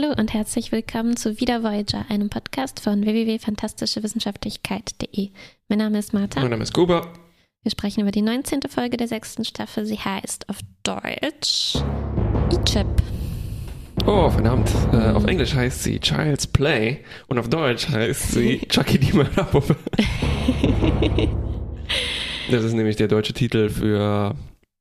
[0.00, 5.30] Hallo und herzlich willkommen zu Wieder Voyager, einem Podcast von www.fantastischewissenschaftlichkeit.de.
[5.68, 6.40] Mein Name ist Martha.
[6.40, 7.12] Mein Name ist Kuba.
[7.64, 8.60] Wir sprechen über die 19.
[8.68, 9.86] Folge der sechsten Staffel.
[9.86, 11.82] Sie heißt auf Deutsch
[12.52, 12.86] Ichip.
[14.06, 14.70] Oh, verdammt.
[14.92, 19.74] Äh, auf Englisch heißt sie Child's Play und auf Deutsch heißt sie Chucky die Mörderpuppe.
[22.52, 24.36] das ist nämlich der deutsche Titel für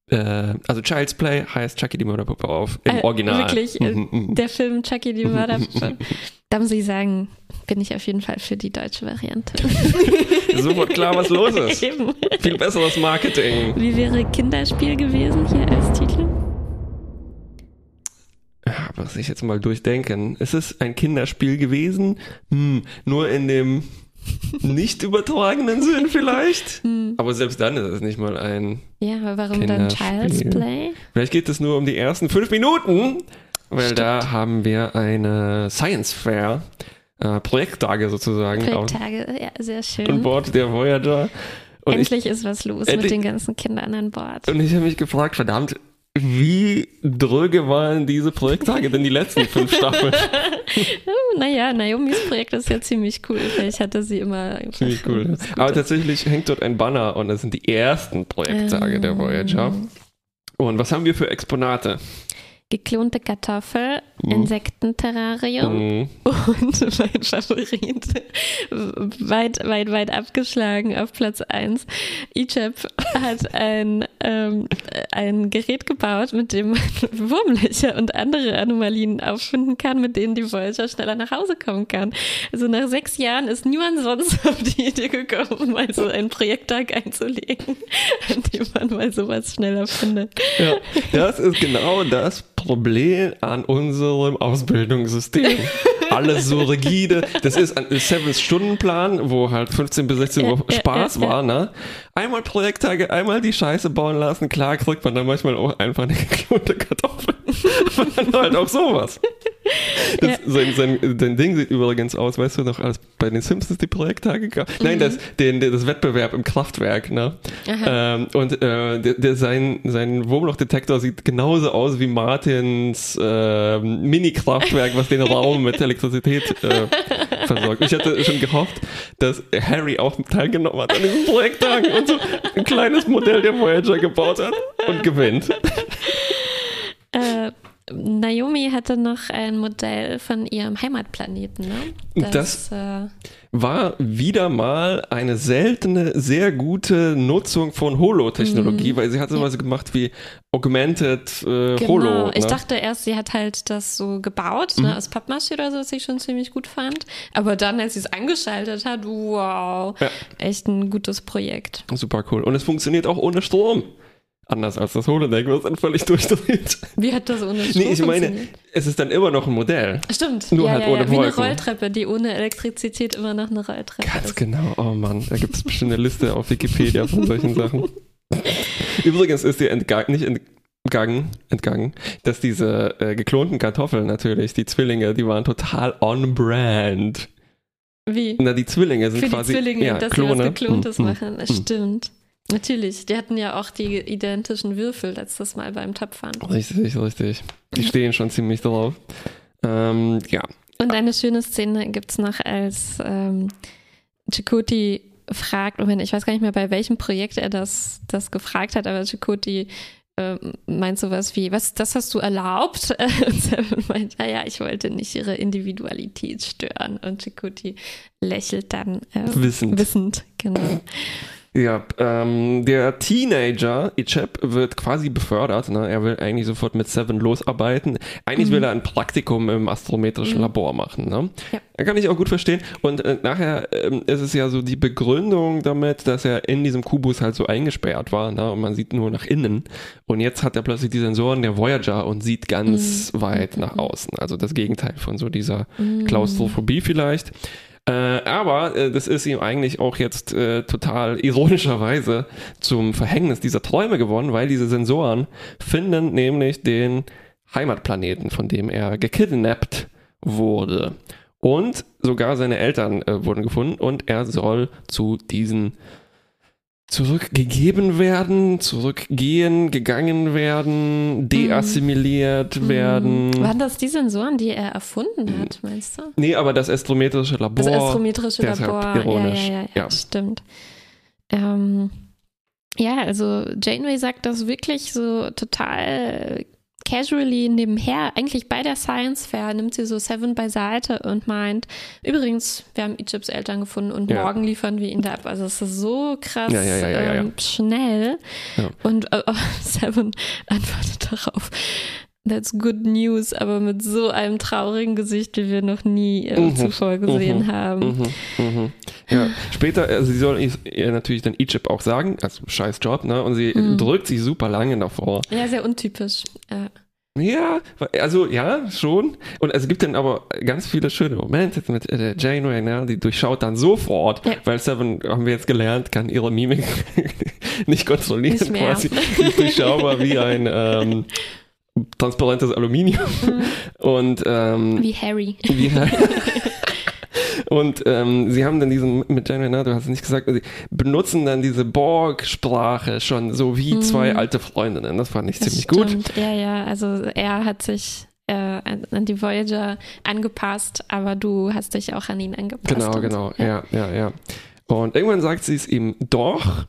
[0.10, 3.39] also Child's Play heißt Chucky die Mörderpuppe auf im Äh, Original.
[3.39, 4.36] Wirklich, äh, Mhm, mhm.
[4.36, 5.98] der Film Chucky die Mörderpuppe.
[6.50, 7.28] Da muss ich sagen,
[7.68, 9.61] bin ich auf jeden Fall für die deutsche Variante.
[10.47, 11.83] Ist Sofort klar, was los ist.
[11.83, 12.14] Eben.
[12.39, 13.74] Viel besseres Marketing.
[13.75, 16.25] Wie wäre Kinderspiel gewesen hier als Titel?
[18.66, 20.36] Ja, Muss ich jetzt mal durchdenken.
[20.38, 22.18] Ist es ein Kinderspiel gewesen?
[22.50, 23.83] Hm, nur in dem
[24.62, 26.84] nicht übertragenen Sinn vielleicht?
[26.84, 27.16] Hm.
[27.18, 30.40] Aber selbst dann ist es nicht mal ein Ja, aber warum dann Child's.
[30.50, 30.92] Play?
[31.14, 33.17] Vielleicht geht es nur um die ersten fünf Minuten,
[33.70, 34.00] weil Stimmt.
[34.00, 36.62] da haben wir eine Science Fair,
[37.20, 40.22] äh, Projekttage sozusagen auf, Projekttage, ja, sehr an schön.
[40.22, 41.30] Bord der Voyager.
[41.86, 44.47] Und ich, Endlich ist was los Endlich- mit den ganzen Kindern an Bord.
[44.50, 45.75] und ich habe mich gefragt, verdammt,
[46.19, 50.14] wie dröge waren diese Projekttage denn die letzten fünf Staffeln?
[51.06, 53.39] Oh, naja, Naomis Projekt ist ja ziemlich cool.
[53.39, 54.59] Vielleicht hatte sie immer.
[54.72, 55.38] Ziemlich cool.
[55.58, 59.67] Aber tatsächlich hängt dort ein Banner und das sind die ersten Projekttage der Voyager.
[59.67, 59.89] Ähm,
[60.58, 61.97] Und was haben wir für Exponate?
[62.69, 64.31] Geklonte Kartoffel, Mhm.
[64.31, 66.09] Insektenterrarium Mhm.
[66.25, 68.08] und mein Favorit,
[68.72, 71.86] weit, weit, weit abgeschlagen auf Platz 1.
[72.34, 72.73] Ichab
[73.14, 74.67] hat ein, ähm,
[75.11, 76.79] ein Gerät gebaut, mit dem man
[77.11, 82.13] Wurmlöcher und andere Anomalien auffinden kann, mit denen die Voyager schneller nach Hause kommen kann.
[82.51, 86.95] Also nach sechs Jahren ist niemand sonst auf die Idee gekommen, mal so einen Projekttag
[86.95, 87.77] einzulegen,
[88.29, 90.33] an dem man mal sowas schneller findet.
[90.57, 90.77] Ja,
[91.11, 95.57] das ist genau das Problem an unserem Ausbildungssystem.
[96.17, 97.27] Alles so rigide.
[97.41, 101.71] Das ist ein Seven-Stunden-Plan, wo halt 15 bis 16 Uhr Spaß war, ne?
[102.15, 104.50] Einmal Projekttage, einmal die Scheiße bauen lassen.
[104.50, 107.35] Klar kriegt man dann manchmal auch einfach eine geklonte Kartoffel.
[107.97, 109.19] Und dann halt auch sowas.
[110.22, 110.38] Das, Ja.
[110.45, 113.88] sein, sein, sein Ding sieht übrigens aus, weißt du noch, als bei den Simpsons die
[113.88, 114.69] Projekttage gab?
[114.81, 117.33] Nein, das, den, das Wettbewerb im Kraftwerk, ne?
[117.67, 124.95] Ähm, und äh, der, der, sein, sein Wurmlochdetektor sieht genauso aus wie Martins äh, Mini-Kraftwerk,
[124.95, 126.88] was den Raum mit Elektrizität äh,
[127.45, 127.83] versorgt.
[127.83, 128.79] Ich hatte schon gehofft,
[129.19, 132.16] dass Harry auch teilgenommen hat an diesem Projekttag und so
[132.56, 134.53] ein kleines Modell der Voyager gebaut hat
[134.88, 135.50] und gewinnt.
[137.11, 137.51] Äh,
[137.90, 141.68] Naomi hatte noch ein Modell von ihrem Heimatplaneten,
[142.16, 142.30] ne?
[142.31, 143.08] Das- äh,
[143.53, 149.94] War wieder mal eine seltene, sehr gute Nutzung von Holo-Technologie, weil sie hat sowas gemacht
[149.94, 150.12] wie
[150.52, 151.88] Augmented äh, genau.
[151.88, 152.30] Holo.
[152.36, 152.48] Ich ne?
[152.50, 156.04] dachte erst, sie hat halt das so gebaut, ne, aus Pappmaché oder so, was ich
[156.04, 157.06] schon ziemlich gut fand.
[157.34, 160.09] Aber dann, als sie es angeschaltet hat, wow, Ja.
[160.40, 161.86] echt ein gutes Projekt.
[161.94, 162.44] Super cool.
[162.44, 163.84] Und es funktioniert auch ohne Strom.
[164.50, 166.78] Anders als das Holodeck, was dann völlig durchdreht.
[166.96, 170.00] Wie hat das ohne Strom Nee, ich meine, es ist dann immer noch ein Modell.
[170.09, 171.12] Stimmt, nur ja, halt ja, ohne ja.
[171.12, 171.44] wie eine Wolken.
[171.44, 174.36] Rolltreppe, die ohne Elektrizität immer noch eine Rolltreppe Ganz ist.
[174.36, 174.74] genau.
[174.78, 177.90] Oh Mann, da gibt es bestimmt eine Liste auf Wikipedia von solchen Sachen.
[179.03, 180.24] Übrigens ist dir entgangen, nicht
[180.84, 181.94] entgangen, entgangen,
[182.24, 187.28] dass diese äh, geklonten Kartoffeln natürlich, die Zwillinge, die waren total on brand.
[188.09, 188.38] Wie?
[188.40, 190.34] Na, die Zwillinge sind Für die quasi Zwillinge, ja, dass Klone.
[190.36, 191.38] sie was Geklontes Hm, hm, machen.
[191.38, 191.56] Das hm.
[191.57, 192.12] stimmt.
[192.52, 196.35] Natürlich, die hatten ja auch die identischen Würfel letztes Mal beim Töpfern.
[196.50, 197.44] Richtig, richtig.
[197.75, 198.94] Die stehen schon ziemlich drauf.
[199.63, 200.44] Ähm, ja,
[200.78, 203.50] Und eine schöne Szene gibt's noch, als ähm,
[204.31, 208.75] Chakoti fragt, Moment, ich weiß gar nicht mehr, bei welchem Projekt er das, das gefragt
[208.75, 209.68] hat, aber Chakoti
[210.19, 212.96] ähm, meint sowas wie, was, das hast du erlaubt?
[213.25, 216.97] Und Seven meint, naja, ich wollte nicht ihre Individualität stören.
[216.97, 217.75] Und Chakoti
[218.22, 219.78] lächelt dann äh, Wissend.
[219.78, 220.80] wissend, genau.
[221.57, 225.69] Ja, ähm, der Teenager Ichep wird quasi befördert.
[225.69, 225.90] Ne?
[225.90, 227.97] Er will eigentlich sofort mit Seven losarbeiten.
[228.25, 231.09] Eigentlich will er ein Praktikum im astrometrischen Labor machen.
[231.09, 231.30] Ne?
[231.51, 231.83] Ja.
[231.83, 232.62] Kann ich auch gut verstehen.
[232.81, 236.83] Und äh, nachher ähm, ist es ja so die Begründung damit, dass er in diesem
[236.83, 238.31] Kubus halt so eingesperrt war.
[238.31, 238.51] Ne?
[238.51, 239.63] Und man sieht nur nach innen.
[240.06, 244.19] Und jetzt hat er plötzlich die Sensoren der Voyager und sieht ganz weit nach außen.
[244.19, 245.65] Also das Gegenteil von so dieser
[246.06, 247.31] Klaustrophobie vielleicht.
[247.88, 252.25] Äh, aber äh, das ist ihm eigentlich auch jetzt äh, total ironischerweise
[252.60, 255.28] zum Verhängnis dieser Träume geworden, weil diese Sensoren
[255.60, 257.06] finden nämlich den
[257.56, 259.88] Heimatplaneten, von dem er gekidnappt
[260.22, 260.95] wurde.
[261.39, 265.78] Und sogar seine Eltern äh, wurden gefunden und er soll zu diesen
[266.88, 272.69] zurückgegeben werden, zurückgehen, gegangen werden, deassimiliert Mhm.
[272.69, 273.42] werden.
[273.44, 276.04] Waren das die Sensoren, die er erfunden hat, meinst du?
[276.16, 277.66] Nee, aber das astrometrische Labor.
[277.66, 278.81] Das astrometrische Labor.
[278.81, 279.48] Ja, ironisch.
[279.48, 279.92] ja, ja, ja, Ja.
[279.92, 280.44] stimmt.
[281.30, 281.89] Ähm,
[282.78, 286.45] ja, also Janeway sagt das wirklich so total
[286.88, 288.12] casually nebenher.
[288.16, 291.68] Eigentlich bei der Science Fair nimmt sie so Seven beiseite und meint,
[292.04, 294.24] übrigens, wir haben Egypts Eltern gefunden und Ja.
[294.24, 295.25] morgen liefern wir ihn da ab.
[295.25, 297.13] Also es ist so krass Ja, ja.
[297.16, 298.18] Ähm, schnell.
[298.84, 299.22] Und äh,
[299.62, 300.12] Seven
[300.48, 301.50] antwortet darauf.
[302.27, 306.56] That's good news, aber mit so einem traurigen Gesicht, wie wir noch nie äh, Mhm.
[306.56, 307.47] zuvor gesehen Mhm.
[307.47, 307.97] haben.
[308.38, 308.71] Mhm, mhm.
[309.09, 313.24] Ja, später, also sie soll ihr natürlich dann Egypt auch sagen, also scheiß Job, ne?
[313.24, 313.77] Und sie Mhm.
[313.77, 315.21] drückt sich super lange davor.
[315.29, 316.24] Ja, sehr untypisch.
[316.50, 316.69] Äh,
[317.19, 317.62] Ja,
[318.00, 319.18] also ja, schon.
[319.39, 322.85] Und es gibt dann aber ganz viele schöne Momente mit äh, Janeway, ne?
[322.88, 324.33] die durchschaut dann sofort, Ja.
[324.44, 326.63] weil Seven, haben wir jetzt gelernt, kann ihre Mimik
[327.65, 328.89] nicht kontrollieren Nicht quasi.
[329.18, 331.06] Ist durchschaubar wie ein ähm,
[331.97, 333.06] transparentes Aluminium.
[333.79, 335.35] Und ähm, wie Harry.
[335.44, 335.71] wie
[337.50, 340.41] Und ähm, sie haben dann diesen, mit Janeway, ne, du hast es nicht gesagt, sie
[340.69, 344.97] benutzen dann diese Borg-Sprache schon so wie zwei alte Freundinnen.
[344.97, 345.45] Das fand ich Mhm.
[345.45, 345.89] Das ziemlich gut.
[345.89, 346.12] stimmt.
[346.18, 351.94] Ja, ja, also er hat sich äh, an, die Voyager angepasst, aber du hast dich
[351.94, 352.75] auch an ihn angepasst.
[352.75, 353.44] Genau, genau, so.
[353.44, 354.12] ja, ja, ja.
[354.68, 356.65] Und irgendwann sagt sie es ihm doch.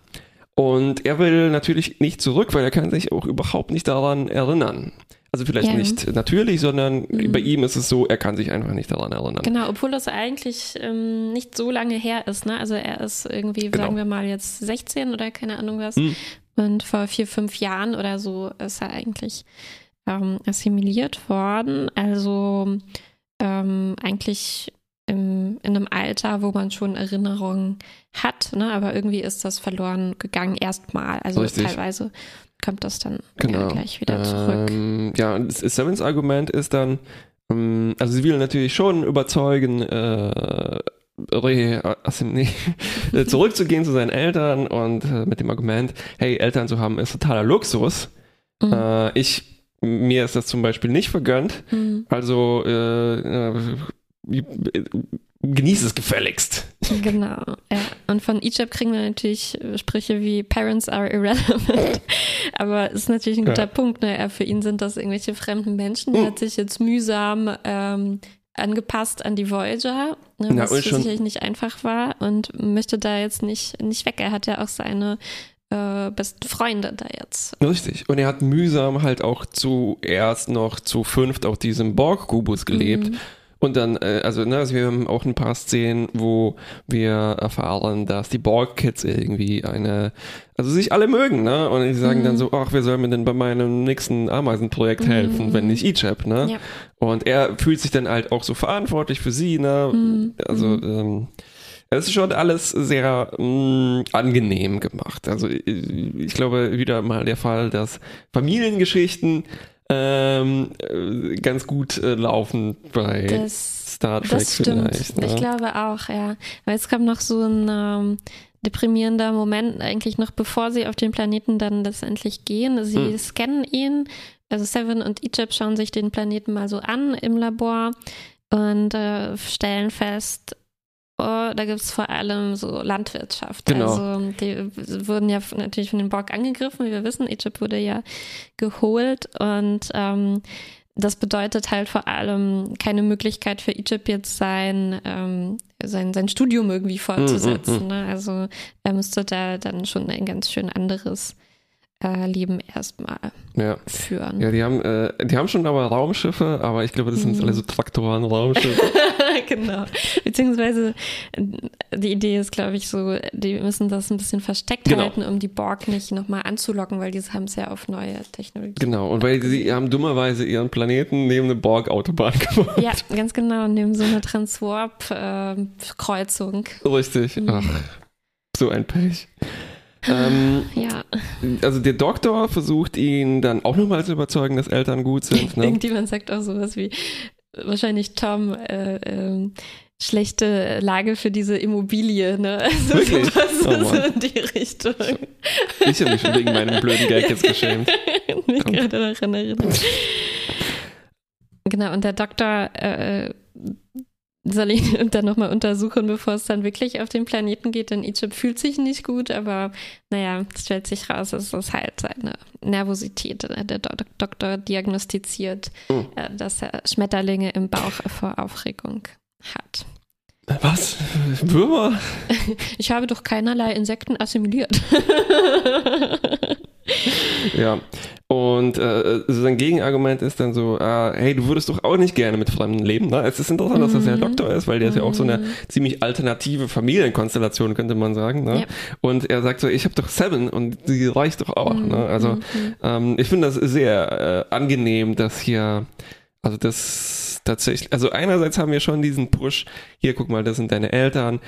[0.58, 4.90] Und er will natürlich nicht zurück, weil er kann sich auch überhaupt nicht daran erinnern.
[5.30, 5.74] Also vielleicht Ja.
[5.74, 7.30] nicht natürlich, sondern Mhm.
[7.30, 9.42] bei ihm ist es so, er kann sich einfach nicht daran erinnern.
[9.44, 12.44] Genau, obwohl das eigentlich ähm, nicht so lange her ist.
[12.44, 12.58] Ne?
[12.58, 13.84] Also er ist irgendwie, Genau.
[13.84, 15.94] sagen wir mal, jetzt 16 oder keine Ahnung was.
[15.94, 16.16] Hm.
[16.56, 19.44] Und vor vier, fünf Jahren oder so ist er eigentlich
[20.08, 21.88] ähm, assimiliert worden.
[21.94, 22.78] Also
[23.38, 24.72] ähm, eigentlich
[25.08, 27.78] im, in einem Alter, wo man schon Erinnerungen
[28.14, 28.72] hat, ne?
[28.72, 31.18] aber irgendwie ist das verloren gegangen erstmal.
[31.20, 31.64] Also Richtig.
[31.64, 32.10] teilweise
[32.64, 33.60] kommt das dann Genau.
[33.60, 34.70] ja, gleich wieder zurück.
[34.70, 36.98] Ähm, ja, Sevens Argument ist dann,
[37.50, 40.78] ähm, also sie will natürlich schon überzeugen, äh,
[41.32, 42.48] re, nee,
[43.12, 47.12] äh, zurückzugehen zu seinen Eltern und äh, mit dem Argument, hey, Eltern zu haben ist
[47.12, 48.08] totaler Luxus.
[48.62, 48.72] Mhm.
[48.72, 51.62] Äh, ich, mir ist das zum Beispiel nicht vergönnt.
[51.70, 52.06] Mhm.
[52.08, 53.54] Also äh, äh,
[55.42, 56.66] genieß es gefälligst.
[57.02, 57.78] Genau, ja.
[58.08, 62.00] Und von Egypt kriegen wir natürlich Sprüche wie Parents are irrelevant.
[62.54, 63.66] Aber ist natürlich ein guter Ja.
[63.66, 64.02] Punkt.
[64.02, 64.28] Ne?
[64.30, 66.14] Für ihn sind das irgendwelche fremden Menschen.
[66.14, 66.26] Er Mhm.
[66.26, 68.20] hat sich jetzt mühsam ähm,
[68.54, 70.48] angepasst an die Voyager, ne?
[70.48, 74.16] Ja, was sicherlich nicht einfach war und möchte da jetzt nicht, nicht weg.
[74.18, 75.18] Er hat ja auch seine
[75.70, 77.56] äh, besten Freunde da jetzt.
[77.62, 78.08] Richtig.
[78.08, 83.10] Und er hat mühsam halt auch zuerst noch zu fünft auf diesem Borg-Kubus gelebt.
[83.10, 83.18] Mhm.
[83.60, 86.54] Und dann, äh, also, ne, also wir haben auch ein paar Szenen, wo
[86.86, 90.12] wir erfahren, dass die Borg-Kids irgendwie eine,
[90.56, 91.68] also sich alle mögen, ne?
[91.68, 92.24] Und die sagen Mhm.
[92.24, 95.10] dann so, ach, wer soll mir denn bei meinem nächsten Ameisenprojekt Mhm.
[95.10, 96.48] helfen, wenn nicht Ichab, ne?
[96.52, 96.58] Ja.
[97.00, 99.90] Und er fühlt sich dann halt auch so verantwortlich für sie, ne?
[99.92, 100.34] Mhm.
[100.46, 101.26] Also, ähm,
[101.90, 105.26] es ist schon alles sehr mh, angenehm gemacht.
[105.26, 107.98] Also ich, ich glaube wieder mal der Fall, dass
[108.34, 109.44] Familiengeschichten
[109.90, 114.94] ähm, äh, ganz gut äh, laufen bei Das Star Trek Das stimmt.
[114.94, 115.16] vielleicht.
[115.18, 115.26] Ne?
[115.26, 116.36] Ich glaube auch, ja.
[116.64, 118.16] Weil es kommt noch so ein ähm,
[118.62, 122.84] deprimierender Moment, eigentlich noch bevor sie auf den Planeten dann letztendlich gehen.
[122.84, 123.18] Sie Hm.
[123.18, 124.08] scannen ihn.
[124.50, 127.90] Also Seven und Egypt schauen sich den Planeten mal so an im Labor
[128.50, 130.56] und äh, stellen fest,
[131.18, 133.66] oh, da gibt es vor allem so Landwirtschaft.
[133.66, 133.90] Genau.
[133.90, 134.70] Also die
[135.08, 137.26] wurden ja natürlich von den Borg angegriffen, wie wir wissen.
[137.28, 138.02] Egypt wurde ja
[138.56, 140.42] geholt und ähm,
[141.00, 146.70] das bedeutet halt vor allem keine Möglichkeit für Egypt jetzt sein, ähm, sein, sein Studium
[146.70, 147.82] irgendwie fortzusetzen.
[147.82, 148.06] Mm, mm, Ne?
[148.08, 148.48] Also
[148.82, 151.36] er müsste da dann schon ein ganz schön anderes
[152.02, 153.18] äh, Leben erstmal
[153.56, 153.76] Ja.
[153.86, 154.40] führen.
[154.40, 157.42] Ja, die haben, äh, die haben schon aber Raumschiffe, aber ich glaube, das sind Mhm.
[157.44, 158.80] alle so Traktoren-Raumschiffe.
[159.48, 159.84] genau.
[160.24, 160.94] Beziehungsweise
[161.32, 161.42] äh,
[161.96, 165.02] die Idee ist, glaube ich, so, die müssen das ein bisschen versteckt Genau.
[165.02, 168.74] halten, um die Borg nicht nochmal anzulocken, weil die haben es ja auf neue Technologie.
[168.78, 169.10] genau.
[169.10, 172.78] Und weil sie haben dummerweise ihren Planeten neben eine Borg-Autobahn gebaut.
[172.80, 176.64] Ja, ganz genau, neben so einer Transwarp-Kreuzung.
[176.84, 177.36] Richtig.
[177.36, 177.48] Mhm.
[177.50, 177.64] Ach,
[178.56, 179.28] so ein Pech.
[180.06, 181.04] ähm, ja,
[181.62, 185.56] also der Doktor versucht ihn dann auch nochmal zu überzeugen, dass Eltern gut sind.
[185.56, 185.64] Ne?
[185.64, 186.90] irgendjemand sagt auch sowas wie,
[187.64, 189.54] wahrscheinlich Tom, äh, ähm,
[190.00, 192.58] schlechte Lage für diese Immobilie, ne?
[192.64, 193.32] Also Wirklich?
[193.32, 194.94] sowas Oh so in die Richtung.
[195.80, 197.90] Ich habe mich schon wegen meinem blöden Gag jetzt geschämt.
[198.46, 199.80] mich gerade daran erinnert.
[201.64, 203.34] Genau, und der Doktor äh,
[204.44, 208.34] soll ich dann nochmal untersuchen, bevor es dann wirklich auf den Planeten geht, denn Egypt
[208.34, 209.72] fühlt sich nicht gut, aber
[210.10, 213.42] naja, es stellt sich raus, es ist halt seine Nervosität.
[213.42, 216.04] Der Do Doktor diagnostiziert, oh.
[216.16, 219.02] äh, dass er Schmetterlinge im Bauch vor Aufregung
[219.54, 219.86] hat.
[220.62, 220.96] Was?
[221.42, 221.98] Würmer?
[222.78, 224.80] Ich habe doch keinerlei Insekten assimiliert.
[227.54, 227.78] ja.
[228.30, 232.36] Und äh, sein Gegenargument ist dann so, äh, hey, du würdest doch auch nicht gerne
[232.36, 233.06] mit Fremden leben.
[233.06, 233.22] Ne?
[233.22, 234.20] Es ist interessant, dass das ja mhm.
[234.20, 235.46] Doktor ist, weil der ist ja auch so eine mhm.
[235.68, 238.44] ziemlich alternative Familienkonstellation, könnte man sagen.
[238.44, 238.60] Ne?
[238.60, 238.66] Ja.
[239.00, 241.72] Und er sagt so, ich habe doch Seven und sie reicht doch auch.
[241.72, 241.88] Mhm.
[241.88, 241.96] Ne?
[241.96, 242.74] Also mhm.
[242.82, 245.86] ähm, ich finde das sehr äh, angenehm, dass hier,
[246.42, 249.64] also das tatsächlich, also einerseits haben wir schon diesen Push,
[249.96, 251.40] hier guck mal, das sind deine Eltern,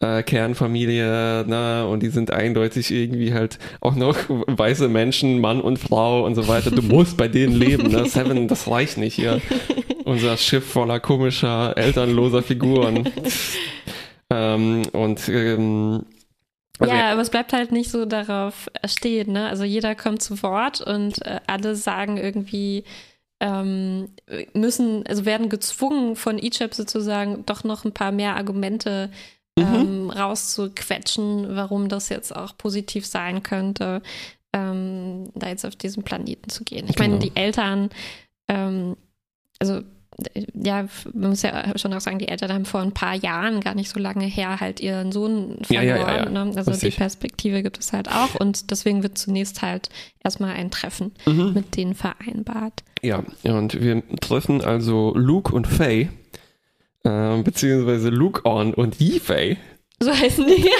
[0.00, 5.78] äh, Kernfamilie, na, und die sind eindeutig irgendwie halt auch noch weiße Menschen, Mann und
[5.78, 6.70] Frau und so weiter.
[6.70, 8.04] Du musst bei denen leben, ne?
[8.08, 9.40] Seven, das reicht nicht hier.
[10.04, 13.08] Unser Schiff voller komischer, elternloser Figuren.
[14.30, 16.04] ähm, und ähm,
[16.78, 19.48] also ja, aber es bleibt halt nicht so darauf stehen, ne?
[19.48, 22.84] Also jeder kommt zu Wort und äh, alle sagen irgendwie,
[23.40, 24.10] ähm,
[24.52, 29.10] müssen, also werden gezwungen von Egypt sozusagen doch noch ein paar mehr Argumente
[29.58, 29.74] mhm.
[29.74, 34.02] ähm, rauszuquetschen, warum das jetzt auch positiv sein könnte,
[34.52, 36.86] ähm, da jetzt auf diesen Planeten zu gehen.
[36.88, 37.10] Ich genau.
[37.10, 37.90] meine, die Eltern,
[38.48, 38.96] ähm,
[39.58, 39.82] also
[40.54, 43.74] ja, man muss ja schon auch sagen, die Eltern haben vor ein paar Jahren, gar
[43.74, 45.86] nicht so lange her, halt ihren Sohn verloren.
[45.86, 46.52] Ja, ja, ja, ne?
[46.56, 46.94] Also Richtig.
[46.94, 49.90] die Perspektive gibt es halt auch und deswegen wird zunächst halt
[50.24, 51.52] erstmal ein Treffen mhm.
[51.54, 52.82] mit denen vereinbart.
[53.02, 56.08] Ja, und wir treffen also Luke und Faye
[57.08, 59.56] äh, beziehungsweise Luke On und Yifei.
[60.00, 60.64] So heißen die.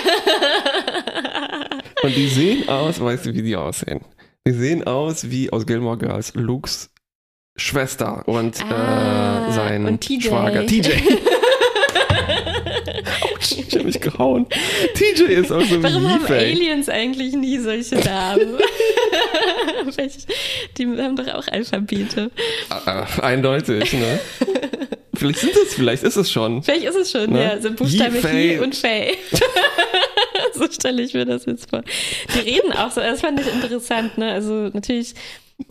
[2.02, 4.02] und die sehen aus, weißt du, wie die aussehen?
[4.47, 6.90] Die sehen aus wie aus Gilmore Girls Lukes
[7.56, 10.28] Schwester und ah, äh, sein und TJ.
[10.28, 10.64] Schwager.
[10.64, 10.90] TJ.
[13.20, 14.47] Autsch, ich hab mich gehauen.
[14.94, 18.58] TJ ist auch so Warum wie haben Aliens eigentlich nie solche Namen?
[20.78, 22.30] die haben doch auch Alphabete.
[22.87, 24.20] Äh, eindeutig, ne?
[25.18, 26.62] Vielleicht sind es, vielleicht ist es schon.
[26.62, 27.42] Vielleicht ist es schon, ne?
[27.42, 27.60] ja.
[27.60, 29.14] So Buchstabe Yi und Fei.
[30.54, 31.82] so stelle ich mir das jetzt vor.
[32.34, 34.32] Die reden auch so, das fand ich interessant, ne?
[34.32, 35.14] Also natürlich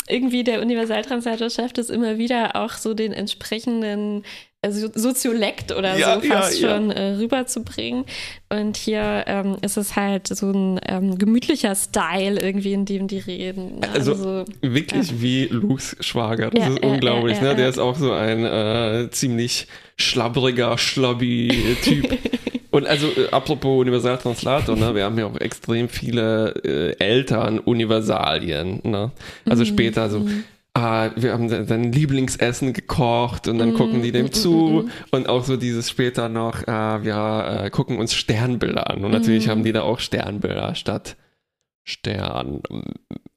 [0.08, 4.24] irgendwie der Universaltranslator schafft es immer wieder auch so den entsprechenden
[4.68, 8.06] also Soziolekt oder ja, so fast ja, schon Äh, rüberzubringen.
[8.50, 13.20] Und hier ähm, ist es halt so ein ähm, gemütlicher Style irgendwie, in dem die
[13.20, 13.82] reden.
[13.94, 15.22] Also, also wirklich ja.
[15.22, 16.50] wie Lukes Schwager.
[16.50, 17.42] Das ist unglaublich.
[17.42, 17.56] ne?
[17.56, 22.18] Der ist auch so ein äh, ziemlich schlabbriger, schlobby Typ.
[22.72, 28.82] Und also, äh, apropos Universaltranslator, ne, wir haben ja auch extrem viele äh, Eltern-Universalien.
[28.84, 29.12] Ne?
[29.46, 29.68] Also mhm.
[29.68, 30.44] später so, mhm
[30.78, 34.76] ah, wir haben sein Lieblingsessen gekocht und dann mm, gucken die dem mm, zu mm,
[34.86, 39.12] mm, und auch so dieses später noch, ah, wir äh, gucken uns Sternbilder an und
[39.12, 39.50] natürlich mm.
[39.50, 41.18] haben die da auch Sternbilder statt
[41.84, 42.62] Stern.